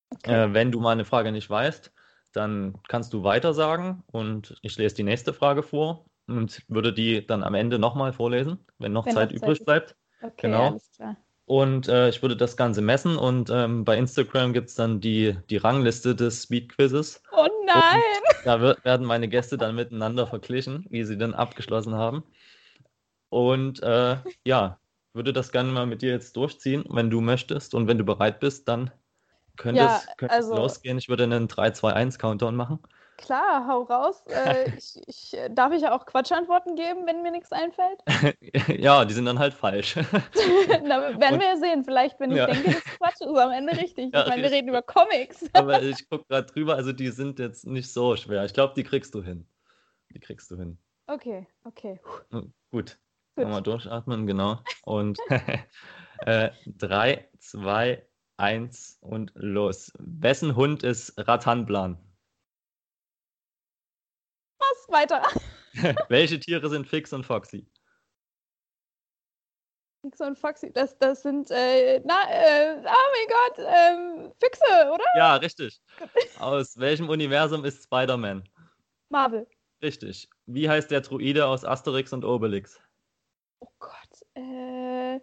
Okay. 0.09 0.45
Äh, 0.45 0.55
wenn 0.55 0.73
du 0.73 0.81
mal 0.81 0.93
eine 0.93 1.05
Frage 1.05 1.31
nicht 1.31 1.51
weißt, 1.51 1.93
dann 2.33 2.79
kannst 2.89 3.13
du 3.13 3.23
weiter 3.23 3.53
sagen 3.53 4.03
und 4.07 4.57
ich 4.63 4.79
lese 4.79 4.95
die 4.95 5.03
nächste 5.03 5.35
Frage 5.35 5.63
vor 5.63 6.07
und 6.27 6.63
würde 6.69 6.95
die 6.95 7.27
dann 7.27 7.43
am 7.43 7.55
Ende 7.55 7.79
nochmal 7.79 8.15
vorlesen, 8.15 8.59
wenn 8.79 8.93
noch 8.93 9.05
wenn 9.05 9.13
Zeit 9.13 9.33
übrig 9.33 9.59
Zeit 9.59 9.67
bleibt. 9.67 9.97
Okay, 10.23 10.33
genau. 10.49 10.69
alles 10.69 10.91
klar. 10.93 11.17
Und 11.51 11.89
äh, 11.89 12.09
ich 12.09 12.23
würde 12.23 12.37
das 12.37 12.57
Ganze 12.57 12.81
messen 12.81 13.17
und 13.17 13.51
ähm, 13.51 13.85
bei 13.85 13.99
Instagram 13.99 14.53
gibt 14.53 14.69
es 14.69 14.77
dann 14.77 15.01
die, 15.01 15.37
die 15.51 15.57
Rangliste 15.57 16.15
des 16.15 16.45
Speed-Quizzes. 16.45 17.25
Oh 17.33 17.49
nein! 17.67 17.97
Und 17.97 18.37
da 18.45 18.61
wird, 18.61 18.85
werden 18.85 19.05
meine 19.05 19.27
Gäste 19.27 19.59
dann 19.59 19.75
miteinander 19.75 20.29
verglichen, 20.29 20.87
wie 20.91 21.03
sie 21.03 21.19
denn 21.19 21.35
abgeschlossen 21.35 21.97
haben. 21.97 22.23
Und 23.31 23.83
äh, 23.83 24.19
ja, 24.45 24.79
würde 25.13 25.33
das 25.33 25.51
gerne 25.51 25.73
mal 25.73 25.87
mit 25.87 26.03
dir 26.03 26.11
jetzt 26.11 26.37
durchziehen, 26.37 26.85
wenn 26.89 27.11
du 27.11 27.21
möchtest. 27.21 27.75
Und 27.75 27.89
wenn 27.89 27.99
du 27.99 28.05
bereit 28.05 28.39
bist, 28.39 28.69
dann 28.69 28.93
könnte 29.57 29.81
ja, 29.81 30.01
es, 30.19 30.31
also, 30.31 30.55
losgehen. 30.55 30.99
Ich 30.99 31.09
würde 31.09 31.25
einen 31.25 31.49
3-2-1-Countdown 31.49 32.55
machen. 32.55 32.79
Klar, 33.21 33.67
hau 33.67 33.83
raus. 33.83 34.23
Äh, 34.31 34.71
ich, 34.77 34.97
ich, 35.07 35.37
darf 35.51 35.73
ich 35.73 35.83
ja 35.83 35.93
auch 35.93 36.07
Quatschantworten 36.07 36.75
geben, 36.77 37.07
wenn 37.07 37.23
mir 37.23 37.31
nichts 37.31 37.53
einfällt? 37.53 38.01
ja, 38.81 39.05
die 39.05 39.13
sind 39.13 39.27
dann 39.27 39.39
halt 39.39 39.53
falsch. 39.53 39.97
Na, 40.83 41.19
werden 41.21 41.35
Und, 41.35 41.41
wir 41.41 41.47
ja 41.47 41.57
sehen. 41.57 41.85
Vielleicht, 41.85 42.19
wenn 42.21 42.31
ich 42.31 42.39
ja. 42.39 42.47
denke, 42.47 42.65
das 42.65 42.77
ist 42.77 42.99
Quatsch, 42.99 43.21
ist 43.21 43.39
am 43.39 43.51
Ende 43.51 43.77
richtig. 43.77 44.15
Ja, 44.15 44.23
ich 44.23 44.29
meine, 44.29 44.43
wir 44.43 44.51
reden 44.51 44.69
über 44.69 44.83
Comics. 44.83 45.45
Aber 45.53 45.83
ich 45.83 46.09
gucke 46.09 46.25
gerade 46.29 46.47
drüber, 46.47 46.77
also 46.77 46.93
die 46.93 47.09
sind 47.09 47.39
jetzt 47.39 47.67
nicht 47.67 47.93
so 47.93 48.17
schwer. 48.17 48.45
Ich 48.45 48.55
glaube, 48.55 48.73
die 48.75 48.85
kriegst 48.85 49.15
du 49.15 49.23
hin. 49.23 49.47
Die 50.15 50.21
kriegst 50.21 50.51
du 50.51 50.57
hin. 50.57 50.79
Okay, 51.07 51.47
okay. 51.65 52.01
Gut. 52.31 52.51
Gut. 52.71 52.99
Nochmal 53.37 53.63
durchatmen, 53.63 54.27
genau. 54.27 54.61
Und 54.85 55.19
3, 56.25 57.29
2, 57.39 58.07
1 58.37 58.99
und 59.03 59.33
los. 59.35 59.93
Wessen 59.99 60.57
Hund 60.57 60.83
ist 60.83 61.15
Ratanplan? 61.19 61.99
Weiter. 64.91 65.23
Welche 66.09 66.41
Tiere 66.41 66.69
sind 66.69 66.87
Fix 66.87 67.13
und 67.13 67.25
Foxy? 67.25 67.67
Fix 70.03 70.21
und 70.21 70.39
Foxy, 70.39 70.73
das, 70.73 70.99
das 70.99 71.23
sind, 71.23 71.51
äh, 71.51 72.01
na, 72.05 72.23
äh, 72.31 72.77
oh 72.79 73.09
mein 73.13 73.29
Gott, 73.29 73.59
ähm, 73.59 74.33
Fixe, 74.41 74.91
oder? 74.93 75.05
Ja, 75.15 75.37
richtig. 75.37 75.81
Aus 76.39 76.79
welchem 76.79 77.09
Universum 77.09 77.65
ist 77.65 77.85
Spider-Man? 77.85 78.49
Marvel. 79.11 79.47
Richtig. 79.83 80.29
Wie 80.47 80.69
heißt 80.69 80.91
der 80.91 81.03
Druide 81.03 81.47
aus 81.47 81.65
Asterix 81.65 82.13
und 82.13 82.25
Obelix? 82.25 82.81
Oh 83.61 83.69
Gott, 83.79 84.27
äh, 84.35 85.17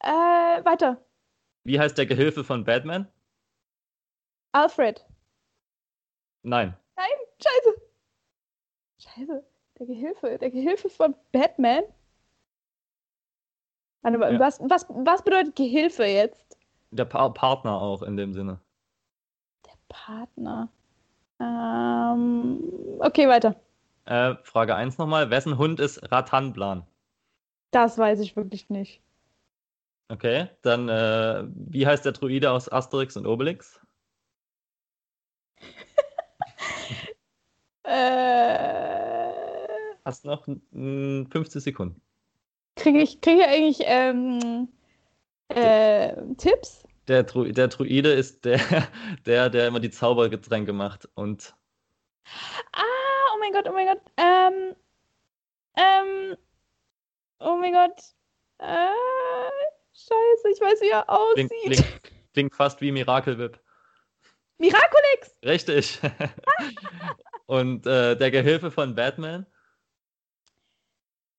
äh, 0.00 0.64
weiter. 0.64 1.02
Wie 1.64 1.78
heißt 1.78 1.96
der 1.96 2.06
Gehilfe 2.06 2.44
von 2.44 2.64
Batman? 2.64 3.10
Alfred. 4.52 5.06
Nein. 6.42 6.76
Scheiße, 9.20 9.44
der 9.78 9.86
Gehilfe, 9.86 10.38
der 10.38 10.50
Gehilfe 10.50 10.88
von 10.88 11.14
Batman? 11.32 11.84
Ja. 14.02 14.40
was, 14.40 14.60
was, 14.60 14.86
was 14.88 15.22
bedeutet 15.22 15.56
Gehilfe 15.56 16.04
jetzt? 16.04 16.56
Der 16.90 17.04
pa 17.04 17.28
Partner 17.28 17.80
auch 17.80 18.02
in 18.02 18.16
dem 18.16 18.32
Sinne. 18.32 18.60
Der 19.66 19.74
Partner. 19.88 20.68
Ähm, 21.38 22.62
okay, 23.00 23.28
weiter. 23.28 23.60
Äh, 24.06 24.34
Frage 24.42 24.74
1 24.74 24.98
nochmal. 24.98 25.30
Wessen 25.30 25.58
Hund 25.58 25.80
ist 25.80 26.10
Ratanplan? 26.10 26.86
Das 27.70 27.98
weiß 27.98 28.20
ich 28.20 28.36
wirklich 28.36 28.70
nicht. 28.70 29.02
Okay, 30.08 30.48
dann 30.62 30.88
äh, 30.88 31.44
wie 31.54 31.86
heißt 31.86 32.04
der 32.04 32.12
Druide 32.12 32.50
aus 32.50 32.72
Asterix 32.72 33.16
und 33.16 33.26
Obelix? 33.26 33.80
äh, 37.84 39.09
Hast 40.04 40.24
noch 40.24 40.44
50 40.44 41.62
Sekunden. 41.62 42.00
Kriege 42.76 43.02
ich, 43.02 43.20
krieg 43.20 43.38
ich 43.38 43.46
eigentlich 43.46 43.80
ähm, 43.84 44.68
äh, 45.48 46.14
Tipps? 46.36 46.84
Der, 47.08 47.24
Dru 47.24 47.44
der 47.44 47.68
Druide 47.68 48.12
ist 48.12 48.44
der, 48.44 48.60
der, 49.26 49.50
der 49.50 49.66
immer 49.66 49.80
die 49.80 49.90
Zaubergetränke 49.90 50.72
macht 50.72 51.08
und. 51.14 51.54
Ah, 52.72 52.82
oh 53.34 53.38
mein 53.40 53.52
Gott, 53.52 53.68
oh 53.68 53.72
mein 53.72 53.86
Gott. 53.86 54.00
Ähm, 54.16 54.76
ähm, 55.76 56.36
oh 57.40 57.56
mein 57.56 57.72
Gott. 57.72 58.00
Äh, 58.58 58.90
Scheiße, 59.92 60.48
ich 60.52 60.60
weiß, 60.60 60.80
wie 60.80 60.90
er 60.90 61.08
aussieht. 61.10 61.50
Klingt, 61.50 61.76
klingt, 61.76 62.12
klingt 62.32 62.54
fast 62.54 62.80
wie 62.80 62.92
Miracle 62.92 63.38
Whip. 63.38 63.58
Miraculix! 64.58 65.36
Richtig. 65.44 65.98
Und 67.46 67.86
äh, 67.86 68.14
der 68.16 68.30
Gehilfe 68.30 68.70
von 68.70 68.94
Batman? 68.94 69.46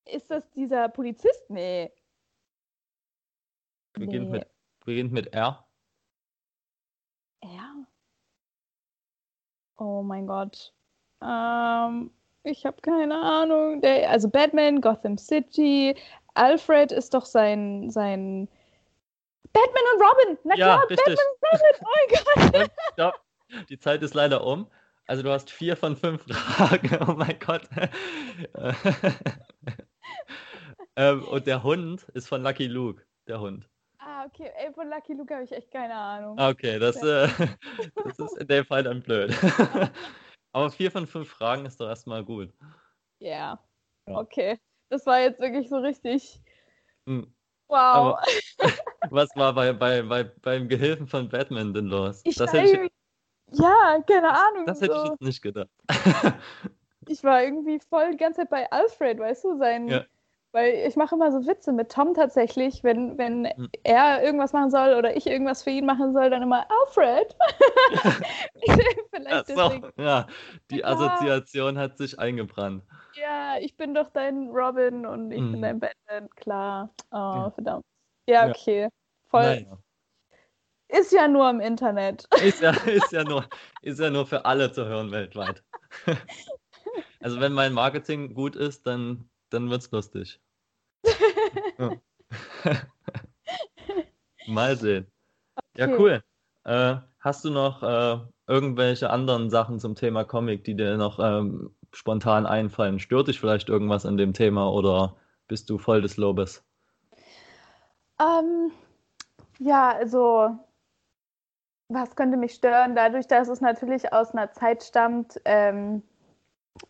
Ist 0.05 0.29
das 0.29 0.49
dieser 0.51 0.89
Polizist? 0.89 1.49
Nee. 1.49 1.91
Beginnt, 3.93 4.31
nee. 4.31 4.39
Mit, 4.39 4.47
beginnt 4.85 5.11
mit 5.11 5.33
R. 5.33 5.65
R? 7.41 7.85
Oh 9.77 10.01
mein 10.03 10.27
Gott. 10.27 10.73
Ähm, 11.21 12.11
ich 12.43 12.65
habe 12.65 12.81
keine 12.81 13.15
Ahnung. 13.15 13.81
Der, 13.81 14.09
also 14.09 14.29
Batman, 14.29 14.81
Gotham 14.81 15.17
City, 15.17 15.95
Alfred 16.33 16.91
ist 16.91 17.13
doch 17.13 17.25
sein, 17.25 17.89
sein 17.89 18.47
Batman 19.53 19.83
und 19.95 20.01
Robin. 20.01 20.37
Na 20.43 20.55
ja, 20.55 20.65
klar, 20.65 20.89
richtig. 20.89 21.17
Batman 21.17 21.25
und 21.31 21.49
Robin. 21.51 21.81
Oh 21.81 22.41
mein 22.43 22.59
Gott. 22.61 22.71
Stopp. 22.93 23.21
Die 23.69 23.79
Zeit 23.79 24.01
ist 24.01 24.13
leider 24.13 24.45
um. 24.45 24.67
Also 25.07 25.23
du 25.23 25.31
hast 25.31 25.49
vier 25.49 25.75
von 25.75 25.95
fünf 25.95 26.23
Fragen. 26.23 26.97
Oh 27.07 27.13
mein 27.13 27.37
Gott. 27.39 27.67
Ähm, 30.95 31.23
und 31.23 31.47
der 31.47 31.63
Hund 31.63 32.03
ist 32.13 32.27
von 32.27 32.43
Lucky 32.43 32.67
Luke, 32.67 33.03
der 33.27 33.39
Hund. 33.39 33.69
Ah, 33.99 34.25
okay. 34.25 34.51
Ey, 34.57 34.73
von 34.73 34.89
Lucky 34.89 35.13
Luke 35.13 35.33
habe 35.33 35.43
ich 35.43 35.51
echt 35.51 35.71
keine 35.71 35.95
Ahnung. 35.95 36.39
Okay, 36.39 36.79
das, 36.79 37.01
äh, 37.03 37.27
das 38.03 38.19
ist 38.19 38.37
in 38.37 38.47
dem 38.47 38.65
Fall 38.65 38.83
dann 38.83 39.01
blöd. 39.01 39.31
Aber 40.53 40.71
vier 40.71 40.91
von 40.91 41.07
fünf 41.07 41.29
Fragen 41.29 41.65
ist 41.65 41.79
doch 41.79 41.87
erstmal 41.87 42.23
gut. 42.23 42.49
Yeah. 43.21 43.59
Ja. 44.07 44.17
Okay. 44.17 44.59
Das 44.89 45.05
war 45.05 45.19
jetzt 45.19 45.39
wirklich 45.39 45.69
so 45.69 45.77
richtig. 45.77 46.41
Hm. 47.07 47.33
Wow. 47.67 47.77
Aber, 47.77 48.23
was 49.11 49.29
war 49.35 49.53
bei, 49.53 49.71
bei, 49.71 50.01
bei, 50.01 50.23
beim 50.23 50.67
Gehilfen 50.67 51.07
von 51.07 51.29
Batman 51.29 51.73
denn 51.73 51.85
los? 51.85 52.21
Ich 52.25 52.35
das 52.35 52.51
hätte 52.51 52.81
ich, 52.81 52.91
ja, 53.59 54.01
keine 54.05 54.29
Ahnung. 54.29 54.65
Das 54.65 54.81
hätte 54.81 54.95
so. 54.95 55.03
ich 55.03 55.09
jetzt 55.11 55.21
nicht 55.21 55.41
gedacht. 55.41 55.69
ich 57.07 57.23
war 57.23 57.43
irgendwie 57.43 57.79
voll 57.79 58.11
die 58.11 58.17
ganze 58.17 58.41
Zeit 58.41 58.49
bei 58.49 58.69
Alfred, 58.71 59.19
weißt 59.19 59.43
du, 59.45 59.57
sein. 59.57 59.87
Ja. 59.87 60.05
Weil 60.53 60.85
ich 60.85 60.97
mache 60.97 61.15
immer 61.15 61.31
so 61.31 61.47
Witze 61.47 61.71
mit 61.71 61.91
Tom 61.91 62.13
tatsächlich, 62.13 62.83
wenn, 62.83 63.17
wenn 63.17 63.45
hm. 63.45 63.69
er 63.83 64.21
irgendwas 64.21 64.51
machen 64.51 64.69
soll 64.69 64.95
oder 64.95 65.15
ich 65.15 65.25
irgendwas 65.25 65.63
für 65.63 65.69
ihn 65.69 65.85
machen 65.85 66.11
soll, 66.11 66.29
dann 66.29 66.41
immer 66.41 66.65
Alfred. 66.69 67.35
Vielleicht 69.11 69.47
so, 69.47 69.91
ja, 69.97 70.27
die 70.69 70.83
Assoziation 70.83 71.77
hat 71.77 71.97
sich 71.97 72.19
eingebrannt. 72.19 72.83
Ja, 73.13 73.55
ich 73.59 73.77
bin 73.77 73.93
doch 73.93 74.09
dein 74.09 74.49
Robin 74.49 75.05
und 75.05 75.31
ich 75.31 75.39
hm. 75.39 75.51
bin 75.53 75.61
dein 75.61 75.79
Batman, 75.79 76.29
klar. 76.35 76.89
Oh, 77.11 77.15
ja. 77.15 77.51
verdammt. 77.51 77.85
Ja, 78.27 78.49
okay. 78.49 78.89
Voll. 79.29 79.43
Naja. 79.43 79.77
Ist 80.89 81.13
ja 81.13 81.29
nur 81.29 81.49
im 81.49 81.61
Internet. 81.61 82.27
Ist 82.43 82.61
ja, 82.61 82.71
ist, 82.85 83.11
ja 83.13 83.23
nur, 83.23 83.45
ist 83.81 83.99
ja 83.99 84.09
nur 84.09 84.25
für 84.25 84.43
alle 84.43 84.71
zu 84.71 84.85
hören 84.85 85.11
weltweit. 85.11 85.63
Also 87.23 87.39
wenn 87.39 87.53
mein 87.53 87.71
Marketing 87.71 88.33
gut 88.33 88.55
ist, 88.55 88.87
dann 88.87 89.29
dann 89.53 89.69
wird's 89.69 89.91
lustig. 89.91 90.41
Mal 94.47 94.75
sehen. 94.77 95.11
Okay. 95.55 95.67
Ja, 95.77 95.87
cool. 95.97 96.23
Äh, 96.63 96.95
hast 97.19 97.45
du 97.45 97.49
noch 97.49 97.83
äh, 97.83 98.19
irgendwelche 98.47 99.09
anderen 99.09 99.49
Sachen 99.49 99.79
zum 99.79 99.95
Thema 99.95 100.23
Comic, 100.23 100.63
die 100.63 100.75
dir 100.75 100.97
noch 100.97 101.19
ähm, 101.19 101.75
spontan 101.91 102.45
einfallen? 102.45 102.99
Stört 102.99 103.27
dich 103.27 103.39
vielleicht 103.39 103.69
irgendwas 103.69 104.05
an 104.05 104.17
dem 104.17 104.33
Thema 104.33 104.71
oder 104.71 105.15
bist 105.47 105.69
du 105.69 105.77
voll 105.77 106.01
des 106.01 106.17
Lobes? 106.17 106.63
Ähm, 108.19 108.71
ja, 109.59 109.91
also 109.91 110.57
was 111.89 112.15
könnte 112.15 112.37
mich 112.37 112.53
stören? 112.53 112.95
Dadurch, 112.95 113.27
dass 113.27 113.47
es 113.49 113.61
natürlich 113.61 114.13
aus 114.13 114.31
einer 114.31 114.51
Zeit 114.51 114.83
stammt, 114.83 115.41
ähm, 115.45 116.03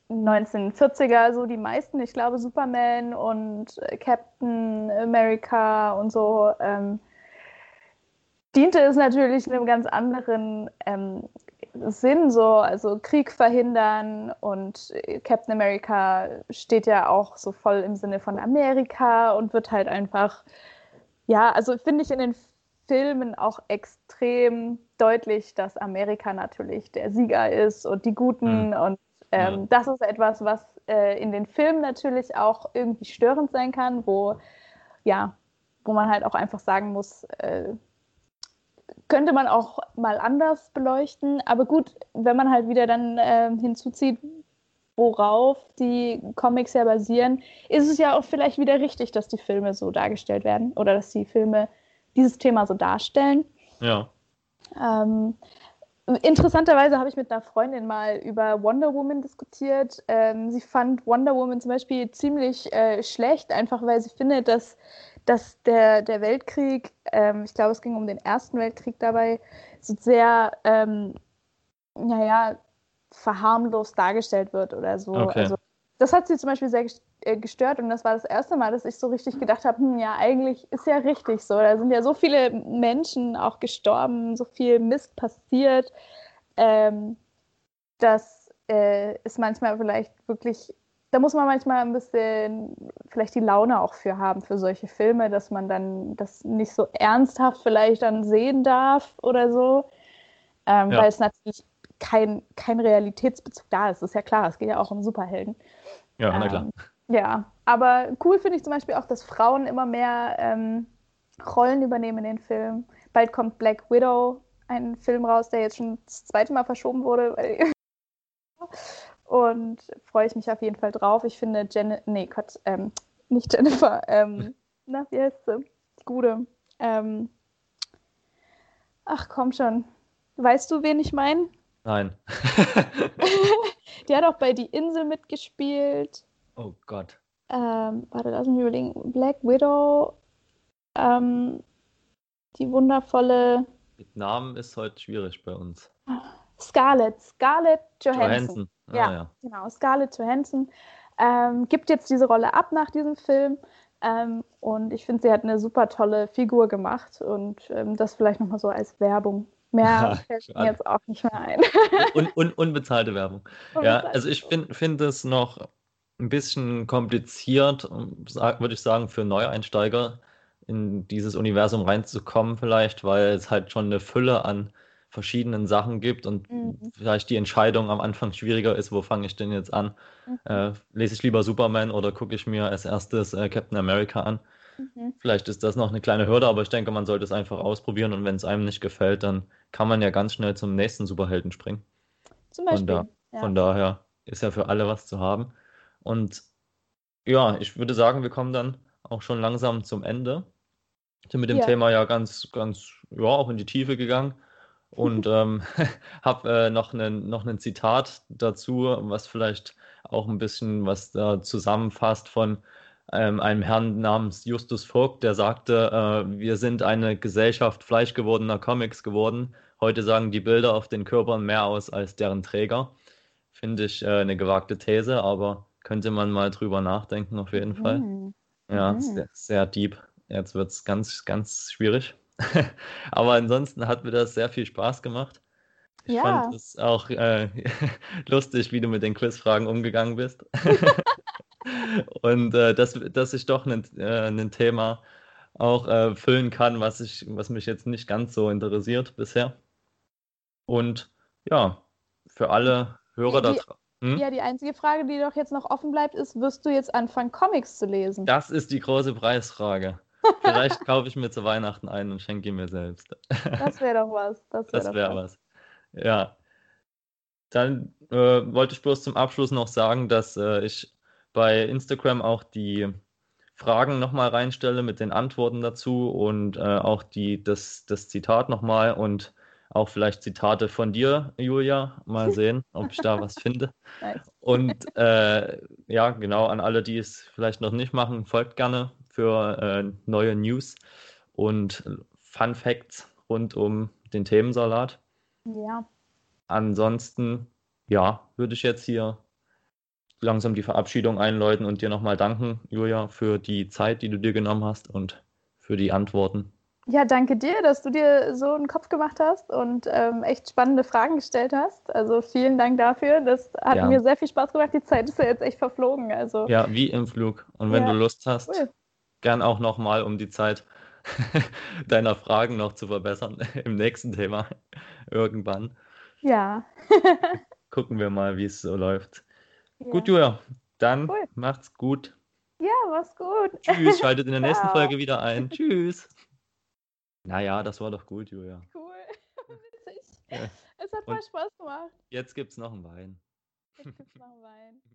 1940er, 0.10 1.34
so 1.34 1.46
die 1.46 1.58
meisten, 1.58 2.00
ich 2.00 2.13
glaube 2.13 2.38
Superman 2.38 3.13
und 3.13 3.78
äh, 3.80 3.98
Captain 3.98 4.91
America 4.91 5.94
und 5.94 6.12
so, 6.12 6.52
ähm, 6.60 7.00
diente 8.56 8.80
es 8.80 8.96
natürlich 8.96 9.50
einem 9.50 9.65
ganz 9.65 9.86
anderen 9.86 10.70
ähm, 10.86 11.24
Sinn, 11.74 12.32
so, 12.32 12.58
also 12.58 13.00
Krieg 13.02 13.32
verhindern 13.32 14.34
und 14.41 14.94
Captain 15.24 15.54
America 15.54 16.28
steht 16.50 16.86
ja 16.86 17.08
auch 17.08 17.38
so 17.38 17.54
voll 17.54 17.80
im 17.80 17.96
Sinne 17.96 18.20
von 18.20 18.38
Amerika 18.39 19.32
und 19.32 19.54
wird 19.54 19.72
halt 19.72 19.88
einfach, 19.88 20.44
ja, 21.28 21.52
also 21.52 21.78
finde 21.78 22.04
ich 22.04 22.12
in 22.12 22.20
den 22.20 22.36
Filmen 22.88 23.36
auch 23.36 23.60
extrem 23.70 24.80
deutlich, 24.98 25.54
dass 25.54 25.78
Amerika 25.78 26.34
natürlich 26.34 26.91
der 26.91 27.12
Sieger 27.12 27.50
ist 27.50 27.86
und 27.86 28.04
die 28.06 28.13
Guten 28.13 28.72
mhm. 28.72 28.74
und 28.74 29.00
ähm, 29.32 29.70
das 29.70 29.88
ist 29.88 30.02
etwas, 30.02 30.44
was 30.44 30.65
äh, 30.88 31.22
in 31.22 31.32
den 31.32 31.46
Filmen 31.46 31.82
natürlich 31.82 32.36
auch 32.36 32.70
irgendwie 32.74 33.06
störend 33.06 33.52
sein 33.52 33.72
kann, 33.72 34.06
wo 34.06 34.36
ja, 35.04 35.36
wo 35.84 35.94
man 35.94 36.10
halt 36.10 36.24
auch 36.24 36.36
einfach 36.36 36.60
sagen 36.60 36.91
muss, 36.91 37.24
äh, 37.39 37.74
könnte 39.08 39.34
man 39.34 39.48
auch 39.48 39.80
mal 39.96 40.17
anders 40.17 40.70
beleuchten. 40.74 41.41
Aber 41.46 41.65
gut, 41.65 41.96
wenn 42.13 42.38
man 42.38 42.52
halt 42.52 42.67
wieder 42.67 42.88
dann 42.88 43.17
äh, 43.17 43.50
hinzuzieht, 43.60 44.20
worauf 44.96 45.58
die 45.80 46.22
Comics 46.36 46.74
ja 46.74 46.84
basieren, 46.84 47.41
ist 47.70 47.89
es 47.89 47.98
ja 47.98 48.17
auch 48.17 48.24
vielleicht 48.24 48.58
wieder 48.58 48.80
richtig, 48.80 49.12
dass 49.12 49.28
die 49.28 49.38
Filme 49.38 49.74
so 49.74 49.91
dargestellt 49.91 50.44
werden 50.44 50.74
oder 50.74 50.94
dass 50.94 51.12
die 51.12 51.26
Filme 51.26 51.67
dieses 52.15 52.38
Thema 52.38 52.67
so 52.67 52.74
darstellen. 52.74 53.46
Ja. 53.80 54.10
Ähm, 54.80 55.36
interessanterweise 56.15 56.97
habe 56.97 57.10
ich 57.10 57.15
mit 57.15 57.32
einer 57.32 57.41
Freundin 57.41 57.88
mal 57.88 58.17
über 58.17 58.62
Wonder 58.63 58.93
Woman 58.93 59.21
diskutiert. 59.21 60.04
Ähm, 60.08 60.50
sie 60.52 60.62
fand 60.62 61.06
Wonder 61.06 61.36
Woman 61.36 61.62
zum 61.62 61.69
Beispiel 61.69 62.10
ziemlich 62.12 62.71
äh, 62.74 63.04
schlecht, 63.04 63.52
einfach 63.52 63.82
weil 63.82 64.02
sie 64.02 64.10
findet, 64.10 64.47
dass 64.47 64.78
dass 65.26 65.62
der, 65.63 66.02
der 66.02 66.21
Weltkrieg, 66.21 66.93
ähm, 67.12 67.43
ich 67.43 67.54
glaube, 67.54 67.71
es 67.71 67.82
ging 67.82 67.95
um 67.95 68.08
den 68.08 68.17
Ersten 68.17 68.58
Weltkrieg 68.58 68.97
dabei, 69.00 69.39
so 69.80 69.95
sehr, 70.00 70.52
ähm, 70.63 71.13
naja, 71.95 72.58
verharmlost 73.12 73.97
dargestellt 73.97 74.54
wird 74.54 74.74
oder 74.74 74.97
so. 74.97 75.13
Okay. 75.13 75.41
Also, 75.41 75.56
das 76.01 76.13
hat 76.13 76.27
sie 76.27 76.35
zum 76.37 76.49
Beispiel 76.49 76.69
sehr 76.69 76.85
äh, 77.21 77.37
gestört 77.37 77.77
und 77.77 77.89
das 77.89 78.03
war 78.03 78.13
das 78.13 78.25
erste 78.25 78.57
Mal, 78.57 78.71
dass 78.71 78.85
ich 78.85 78.97
so 78.97 79.07
richtig 79.07 79.39
gedacht 79.39 79.65
habe, 79.65 79.77
hm, 79.77 79.99
ja, 79.99 80.15
eigentlich 80.17 80.67
ist 80.71 80.87
ja 80.87 80.97
richtig 80.97 81.41
so. 81.41 81.53
Da 81.53 81.77
sind 81.77 81.91
ja 81.91 82.01
so 82.01 82.15
viele 82.15 82.49
Menschen 82.49 83.35
auch 83.35 83.59
gestorben, 83.59 84.35
so 84.35 84.43
viel 84.45 84.79
Mist 84.79 85.15
passiert, 85.15 85.93
ähm, 86.57 87.17
dass 87.99 88.49
äh, 88.67 89.15
es 89.23 89.37
manchmal 89.37 89.77
vielleicht 89.77 90.11
wirklich 90.27 90.73
da 91.11 91.19
muss 91.19 91.33
man 91.33 91.45
manchmal 91.45 91.81
ein 91.81 91.91
bisschen 91.91 92.73
vielleicht 93.09 93.35
die 93.35 93.41
Laune 93.41 93.81
auch 93.81 93.93
für 93.93 94.17
haben, 94.17 94.41
für 94.41 94.57
solche 94.57 94.87
Filme, 94.87 95.29
dass 95.29 95.51
man 95.51 95.67
dann 95.67 96.15
das 96.15 96.45
nicht 96.45 96.71
so 96.71 96.87
ernsthaft 96.93 97.61
vielleicht 97.63 98.01
dann 98.01 98.23
sehen 98.23 98.63
darf 98.63 99.13
oder 99.21 99.51
so. 99.51 99.89
Ähm, 100.65 100.91
ja. 100.91 100.99
Weil 100.99 101.09
es 101.09 101.19
natürlich 101.19 101.65
kein, 102.01 102.41
kein 102.55 102.79
Realitätsbezug 102.81 103.69
da 103.69 103.89
ist. 103.89 104.01
Das 104.01 104.09
ist 104.09 104.15
ja 104.15 104.21
klar, 104.21 104.49
es 104.49 104.57
geht 104.57 104.67
ja 104.67 104.79
auch 104.79 104.91
um 104.91 105.03
Superhelden. 105.03 105.55
Ja, 106.17 106.37
na 106.37 106.47
klar. 106.49 106.63
Ähm, 106.63 106.71
ja, 107.07 107.51
aber 107.65 108.09
cool 108.23 108.39
finde 108.39 108.57
ich 108.57 108.63
zum 108.63 108.73
Beispiel 108.73 108.95
auch, 108.95 109.05
dass 109.05 109.23
Frauen 109.23 109.67
immer 109.67 109.85
mehr 109.85 110.35
ähm, 110.39 110.87
Rollen 111.55 111.81
übernehmen 111.81 112.19
in 112.19 112.23
den 112.23 112.39
Filmen. 112.39 112.87
Bald 113.13 113.31
kommt 113.31 113.57
Black 113.57 113.89
Widow, 113.89 114.41
ein 114.67 114.95
Film 114.97 115.25
raus, 115.25 115.49
der 115.49 115.61
jetzt 115.61 115.77
schon 115.77 115.99
das 116.05 116.25
zweite 116.25 116.53
Mal 116.53 116.65
verschoben 116.65 117.03
wurde. 117.03 117.35
Und 119.25 119.79
freue 120.05 120.27
ich 120.27 120.35
mich 120.35 120.51
auf 120.51 120.61
jeden 120.61 120.75
Fall 120.75 120.91
drauf. 120.91 121.23
Ich 121.23 121.37
finde 121.37 121.67
Jennifer, 121.69 122.01
nee, 122.05 122.25
Gott, 122.25 122.59
ähm, 122.65 122.91
nicht 123.29 123.53
Jennifer, 123.53 124.01
ähm, 124.07 124.55
na, 124.85 125.05
wie 125.09 125.21
heißt 125.21 125.45
sie? 125.45 125.65
Die 125.99 126.05
Gute. 126.05 126.45
Ähm, 126.79 127.29
ach, 129.05 129.29
komm 129.29 129.51
schon. 129.51 129.85
Weißt 130.37 130.71
du, 130.71 130.83
wen 130.83 130.99
ich 130.99 131.13
meine? 131.13 131.49
Nein. 131.84 132.15
die 134.08 134.15
hat 134.15 134.24
auch 134.24 134.38
bei 134.38 134.54
Die 134.54 134.67
Insel 134.67 135.06
mitgespielt. 135.06 136.26
Oh 136.56 136.74
Gott. 136.86 137.20
Ähm, 137.50 138.08
warte, 138.12 138.30
lass 138.30 138.48
mich 138.48 138.60
überlegen. 138.60 138.94
Black 139.12 139.38
Widow. 139.41 140.17
Ähm, 140.96 141.63
die 142.58 142.70
wundervolle. 142.70 143.65
Mit 143.98 144.15
Namen 144.15 144.58
ist 144.58 144.78
heute 144.78 145.00
schwierig 145.00 145.44
bei 145.44 145.54
uns. 145.54 145.91
Scarlett. 146.60 147.20
Scarlett 147.20 147.82
Johansson. 148.02 148.30
Johansson. 148.32 148.70
Ah, 148.88 148.96
ja, 148.96 149.12
ja, 149.12 149.32
genau. 149.41 149.70
Scarlett 149.70 150.17
Johansson 150.17 150.70
ähm, 151.17 151.67
gibt 151.67 151.89
jetzt 151.89 152.10
diese 152.10 152.28
Rolle 152.28 152.54
ab 152.54 152.72
nach 152.72 152.89
diesem 152.89 153.15
Film. 153.15 153.58
Ähm, 154.02 154.44
und 154.60 154.94
ich 154.94 155.06
finde, 155.06 155.22
sie 155.22 155.32
hat 155.32 155.44
eine 155.44 155.60
super 155.60 155.88
tolle 155.88 156.28
Figur 156.28 156.67
gemacht 156.67 157.22
und 157.22 157.70
ähm, 157.70 157.96
das 157.96 158.15
vielleicht 158.15 158.39
nochmal 158.39 158.60
so 158.60 158.70
als 158.70 159.00
Werbung. 159.00 159.48
Mehr 159.71 160.21
fällt 160.27 160.53
mir 160.53 160.65
jetzt 160.65 160.86
auch 160.86 160.99
nicht 161.07 161.23
mehr 161.23 161.34
ein. 161.34 161.62
un, 162.15 162.27
un, 162.36 162.51
unbezahlte 162.53 163.15
Werbung. 163.15 163.41
Unbezahlte 163.73 164.05
ja, 164.07 164.12
also 164.12 164.29
ich 164.29 164.43
finde 164.43 164.73
find 164.73 165.01
es 165.01 165.23
noch 165.23 165.69
ein 166.19 166.29
bisschen 166.29 166.88
kompliziert, 166.88 167.89
würde 167.89 168.73
ich 168.73 168.81
sagen, 168.81 169.10
für 169.10 169.25
Neueinsteiger 169.25 170.19
in 170.67 171.07
dieses 171.07 171.36
Universum 171.36 171.81
reinzukommen, 171.81 172.57
vielleicht, 172.57 173.03
weil 173.03 173.29
es 173.29 173.49
halt 173.49 173.71
schon 173.71 173.86
eine 173.86 173.99
Fülle 173.99 174.45
an 174.45 174.71
verschiedenen 175.10 175.67
Sachen 175.67 175.99
gibt 175.99 176.25
und 176.25 176.49
mhm. 176.49 176.77
vielleicht 176.93 177.29
die 177.29 177.36
Entscheidung 177.36 177.89
am 177.89 177.99
Anfang 177.99 178.31
schwieriger 178.31 178.75
ist, 178.75 178.91
wo 178.91 179.01
fange 179.01 179.25
ich 179.25 179.36
denn 179.36 179.51
jetzt 179.51 179.73
an? 179.73 179.93
Mhm. 180.25 180.39
Äh, 180.45 180.71
lese 180.93 181.15
ich 181.15 181.23
lieber 181.23 181.43
Superman 181.43 181.91
oder 181.91 182.13
gucke 182.13 182.34
ich 182.34 182.47
mir 182.47 182.65
als 182.69 182.86
erstes 182.86 183.34
äh, 183.34 183.49
Captain 183.49 183.77
America 183.77 184.21
an? 184.21 184.39
Mhm. 184.96 185.13
Vielleicht 185.20 185.48
ist 185.48 185.63
das 185.63 185.76
noch 185.76 185.89
eine 185.89 186.02
kleine 186.02 186.28
Hürde, 186.28 186.48
aber 186.48 186.62
ich 186.62 186.70
denke, 186.70 186.91
man 186.91 187.06
sollte 187.06 187.24
es 187.24 187.32
einfach 187.32 187.60
ausprobieren 187.60 188.13
und 188.13 188.26
wenn 188.26 188.36
es 188.36 188.46
einem 188.46 188.65
nicht 188.65 188.82
gefällt, 188.82 189.24
dann 189.24 189.44
kann 189.72 189.88
man 189.88 190.02
ja 190.02 190.10
ganz 190.10 190.34
schnell 190.34 190.56
zum 190.56 190.76
nächsten 190.76 191.06
Superhelden 191.06 191.52
springen. 191.52 191.84
Zum 192.52 192.65
Beispiel. 192.65 192.78
Von, 192.78 192.88
da, 192.88 193.08
ja. 193.34 193.39
von 193.39 193.56
daher 193.56 194.06
ist 194.26 194.44
ja 194.44 194.52
für 194.52 194.70
alle 194.70 194.88
was 194.88 195.08
zu 195.08 195.20
haben. 195.20 195.54
Und 196.04 196.44
ja, 197.26 197.58
ich 197.60 197.78
würde 197.78 197.94
sagen, 197.94 198.24
wir 198.24 198.30
kommen 198.30 198.54
dann 198.54 198.78
auch 199.04 199.22
schon 199.22 199.39
langsam 199.39 199.84
zum 199.84 200.04
Ende. 200.04 200.44
Ich 201.24 201.30
bin 201.30 201.41
mit 201.41 201.50
dem 201.50 201.58
ja. 201.58 201.65
Thema 201.65 201.91
ja 201.91 202.06
ganz, 202.06 202.50
ganz, 202.52 202.91
ja, 203.12 203.26
auch 203.26 203.50
in 203.50 203.58
die 203.58 203.65
Tiefe 203.65 203.98
gegangen 203.98 204.34
und 204.89 205.26
ähm, 205.30 205.62
habe 206.22 206.50
äh, 206.50 206.70
noch 206.70 206.94
ein 206.94 207.30
noch 207.30 207.46
einen 207.46 207.60
Zitat 207.60 208.24
dazu, 208.30 208.96
was 209.02 209.28
vielleicht 209.28 209.76
auch 210.04 210.28
ein 210.28 210.39
bisschen 210.39 210.86
was 210.86 211.12
da 211.12 211.41
zusammenfasst 211.41 212.28
von 212.28 212.58
ähm, 213.12 213.39
einem 213.39 213.62
Herrn 213.62 214.00
namens 214.00 214.45
Justus 214.45 214.86
Vogt, 214.86 215.24
der 215.24 215.36
sagte, 215.36 216.26
äh, 216.28 216.39
wir 216.39 216.58
sind 216.58 216.82
eine 216.84 217.17
Gesellschaft 217.17 217.84
fleischgewordener 217.84 218.60
Comics 218.60 219.04
geworden. 219.04 219.56
Heute 219.80 220.04
sagen 220.04 220.32
die 220.32 220.39
Bilder 220.39 220.74
auf 220.74 220.88
den 220.88 221.04
Körpern 221.04 221.45
mehr 221.45 221.63
aus 221.63 221.89
als 221.89 222.15
deren 222.15 222.43
Träger. 222.43 222.95
Finde 223.52 223.86
ich 223.86 224.04
äh, 224.04 224.21
eine 224.21 224.38
gewagte 224.38 224.78
These, 224.78 225.21
aber 225.21 225.67
könnte 225.84 226.12
man 226.12 226.32
mal 226.32 226.52
drüber 226.52 226.82
nachdenken 226.82 227.39
auf 227.39 227.52
jeden 227.54 227.76
Fall. 227.76 228.00
Mhm. 228.00 228.34
Ja, 228.69 228.93
mhm. 228.93 229.02
sehr, 229.02 229.28
sehr 229.34 229.65
deep. 229.65 230.02
Jetzt 230.28 230.56
wird 230.56 230.71
es 230.71 230.86
ganz, 230.86 231.26
ganz 231.26 231.71
schwierig. 231.71 232.15
Aber 233.12 233.34
ansonsten 233.34 233.88
hat 233.88 234.04
mir 234.04 234.12
das 234.12 234.34
sehr 234.34 234.50
viel 234.50 234.65
Spaß 234.65 235.02
gemacht. 235.02 235.41
Ich 236.06 236.15
ja. 236.15 236.21
fand 236.21 236.56
es 236.56 236.78
auch 236.78 237.10
äh, 237.10 237.50
lustig, 238.28 238.71
wie 238.71 238.82
du 238.82 238.88
mit 238.88 239.04
den 239.04 239.13
Quizfragen 239.13 239.67
umgegangen 239.67 240.15
bist. 240.15 240.45
Und 242.21 242.54
äh, 242.54 242.74
dass, 242.74 242.93
dass 242.93 243.34
ich 243.34 243.45
doch 243.45 243.65
ein, 243.65 243.84
äh, 243.97 244.28
ein 244.28 244.52
Thema 244.52 245.02
auch 245.54 245.88
äh, 245.88 246.15
füllen 246.15 246.50
kann, 246.50 246.80
was, 246.80 247.02
ich, 247.02 247.26
was 247.28 247.50
mich 247.50 247.65
jetzt 247.65 247.88
nicht 247.88 248.08
ganz 248.08 248.34
so 248.34 248.50
interessiert 248.50 249.15
bisher. 249.15 249.54
Und 250.65 251.12
ja, 251.50 251.84
für 252.28 252.50
alle 252.50 253.00
Hörer 253.15 253.41
da 253.41 253.54
draußen. 253.54 253.74
Hm? 254.04 254.17
Ja, 254.17 254.32
die 254.32 254.41
einzige 254.41 254.74
Frage, 254.74 255.06
die 255.06 255.19
doch 255.19 255.36
jetzt 255.36 255.52
noch 255.52 255.69
offen 255.69 255.91
bleibt, 255.91 256.15
ist, 256.15 256.36
wirst 256.39 256.65
du 256.65 256.69
jetzt 256.69 256.93
anfangen, 256.95 257.32
Comics 257.32 257.78
zu 257.78 257.86
lesen? 257.86 258.26
Das 258.26 258.50
ist 258.50 258.71
die 258.71 258.80
große 258.80 259.13
Preisfrage. 259.13 260.00
Vielleicht 260.41 260.80
kaufe 260.86 261.08
ich 261.08 261.15
mir 261.15 261.30
zu 261.30 261.43
Weihnachten 261.43 261.88
einen 261.88 262.12
und 262.12 262.21
schenke 262.21 262.50
ihn 262.50 262.56
mir 262.56 262.67
selbst. 262.67 263.15
Das 263.30 263.80
wäre 263.80 264.00
doch 264.00 264.12
was. 264.12 264.43
Das 264.50 264.74
wäre 264.74 264.93
wär 264.93 265.15
was. 265.15 265.38
was. 265.93 266.04
Ja. 266.04 266.38
Dann 267.52 267.93
äh, 268.10 268.15
wollte 268.15 268.74
ich 268.74 268.82
bloß 268.82 269.04
zum 269.04 269.15
Abschluss 269.17 269.52
noch 269.52 269.67
sagen, 269.67 270.10
dass 270.10 270.38
äh, 270.38 270.65
ich 270.65 270.95
bei 271.34 271.63
Instagram 271.63 272.22
auch 272.22 272.44
die 272.44 272.94
Fragen 273.56 274.00
nochmal 274.00 274.30
reinstelle 274.30 274.82
mit 274.82 275.00
den 275.00 275.12
Antworten 275.12 275.62
dazu 275.62 276.10
und 276.10 276.58
äh, 276.58 276.62
auch 276.62 277.04
die, 277.04 277.44
das, 277.44 277.86
das 277.86 278.10
Zitat 278.10 278.50
nochmal 278.50 278.94
und 278.94 279.34
auch 279.70 279.88
vielleicht 279.88 280.24
Zitate 280.24 280.67
von 280.67 280.91
dir, 280.91 281.34
Julia. 281.38 282.02
Mal 282.06 282.32
sehen, 282.32 282.63
ob 282.74 282.91
ich 282.91 282.98
da 282.98 283.22
was 283.22 283.36
finde. 283.36 283.72
Nice. 284.02 284.32
Und 284.39 284.98
äh, 284.98 285.60
ja, 285.88 286.12
genau, 286.12 286.48
an 286.48 286.60
alle, 286.60 286.82
die 286.82 286.98
es 286.98 287.22
vielleicht 287.36 287.62
noch 287.62 287.72
nicht 287.72 287.94
machen, 287.94 288.26
folgt 288.26 288.56
gerne 288.56 288.91
für 289.10 289.58
äh, 289.62 289.91
neue 290.06 290.36
News 290.36 290.76
und 291.34 291.84
Fun 292.20 292.56
Facts 292.56 293.13
rund 293.30 293.56
um 293.56 293.89
den 294.13 294.26
Themensalat. 294.26 295.00
Ja. 295.46 295.88
Ansonsten, 296.48 297.48
ja, 297.88 298.28
würde 298.38 298.54
ich 298.54 298.63
jetzt 298.63 298.86
hier 298.86 299.17
langsam 300.21 300.55
die 300.55 300.63
Verabschiedung 300.63 301.19
einläuten 301.19 301.65
und 301.65 301.81
dir 301.81 301.89
nochmal 301.89 302.15
danken, 302.15 302.60
Julia, 302.69 303.07
für 303.07 303.39
die 303.39 303.67
Zeit, 303.67 304.01
die 304.01 304.10
du 304.10 304.17
dir 304.17 304.34
genommen 304.34 304.63
hast 304.63 304.89
und 304.89 305.23
für 305.60 305.75
die 305.77 305.91
Antworten. 305.91 306.53
Ja, 306.88 307.05
danke 307.05 307.38
dir, 307.38 307.62
dass 307.62 307.84
du 307.84 307.91
dir 307.91 308.36
so 308.36 308.53
einen 308.53 308.67
Kopf 308.67 308.89
gemacht 308.89 309.19
hast 309.19 309.49
und 309.51 309.88
ähm, 309.89 310.23
echt 310.23 310.49
spannende 310.49 310.84
Fragen 310.84 311.15
gestellt 311.15 311.53
hast. 311.53 311.93
Also 311.93 312.21
vielen 312.21 312.57
Dank 312.57 312.79
dafür. 312.79 313.21
Das 313.21 313.51
hat 313.62 313.77
ja. 313.77 313.86
mir 313.86 314.01
sehr 314.01 314.17
viel 314.17 314.27
Spaß 314.27 314.51
gemacht. 314.51 314.71
Die 314.73 314.84
Zeit 314.84 315.07
ist 315.07 315.19
ja 315.19 315.25
jetzt 315.25 315.41
echt 315.41 315.60
verflogen. 315.60 316.12
Also. 316.12 316.47
Ja, 316.47 316.65
wie 316.69 316.88
im 316.88 317.05
Flug. 317.05 317.45
Und 317.57 317.71
wenn 317.71 317.84
ja. 317.84 317.91
du 317.91 317.97
Lust 317.97 318.25
hast, 318.25 318.49
cool. 318.49 318.69
gern 319.21 319.43
auch 319.43 319.60
nochmal, 319.60 320.01
um 320.01 320.17
die 320.17 320.29
Zeit 320.29 320.65
deiner 321.88 322.15
Fragen 322.15 322.57
noch 322.57 322.73
zu 322.73 322.88
verbessern 322.88 323.38
im 323.63 323.75
nächsten 323.75 324.12
Thema 324.12 324.47
irgendwann. 325.10 325.77
Ja. 326.21 326.65
Gucken 327.69 327.99
wir 327.99 328.10
mal, 328.10 328.38
wie 328.38 328.45
es 328.45 328.62
so 328.62 328.75
läuft. 328.75 329.23
Ja. 329.84 329.89
Gut, 329.89 330.08
Julia, 330.08 330.39
dann 330.78 331.10
cool. 331.10 331.28
macht's 331.34 331.74
gut. 331.74 332.15
Ja, 332.60 332.70
mach's 332.89 333.15
gut. 333.15 333.60
Tschüss, 333.63 333.98
schaltet 334.00 334.28
in 334.28 334.32
der 334.32 334.41
nächsten 334.41 334.70
Folge 334.70 335.00
wieder 335.00 335.22
ein. 335.24 335.50
Tschüss. 335.50 336.08
Naja, 337.24 337.63
das 337.63 337.82
war 337.82 337.89
doch 337.89 338.06
gut, 338.06 338.30
Julia. 338.30 338.62
Cool. 338.76 338.94
Witzig. 339.48 340.22
Ja. 340.30 340.50
Es 340.78 340.91
hat 340.91 341.04
voll 341.06 341.22
Spaß 341.22 341.58
gemacht. 341.58 341.91
Jetzt 342.10 342.36
gibt's 342.36 342.58
noch 342.58 342.74
einen 342.74 342.84
Wein. 342.84 343.20
Jetzt 343.78 343.98
gibt's 343.98 344.15
noch 344.15 344.32
einen 344.32 344.44
Wein. 344.44 344.82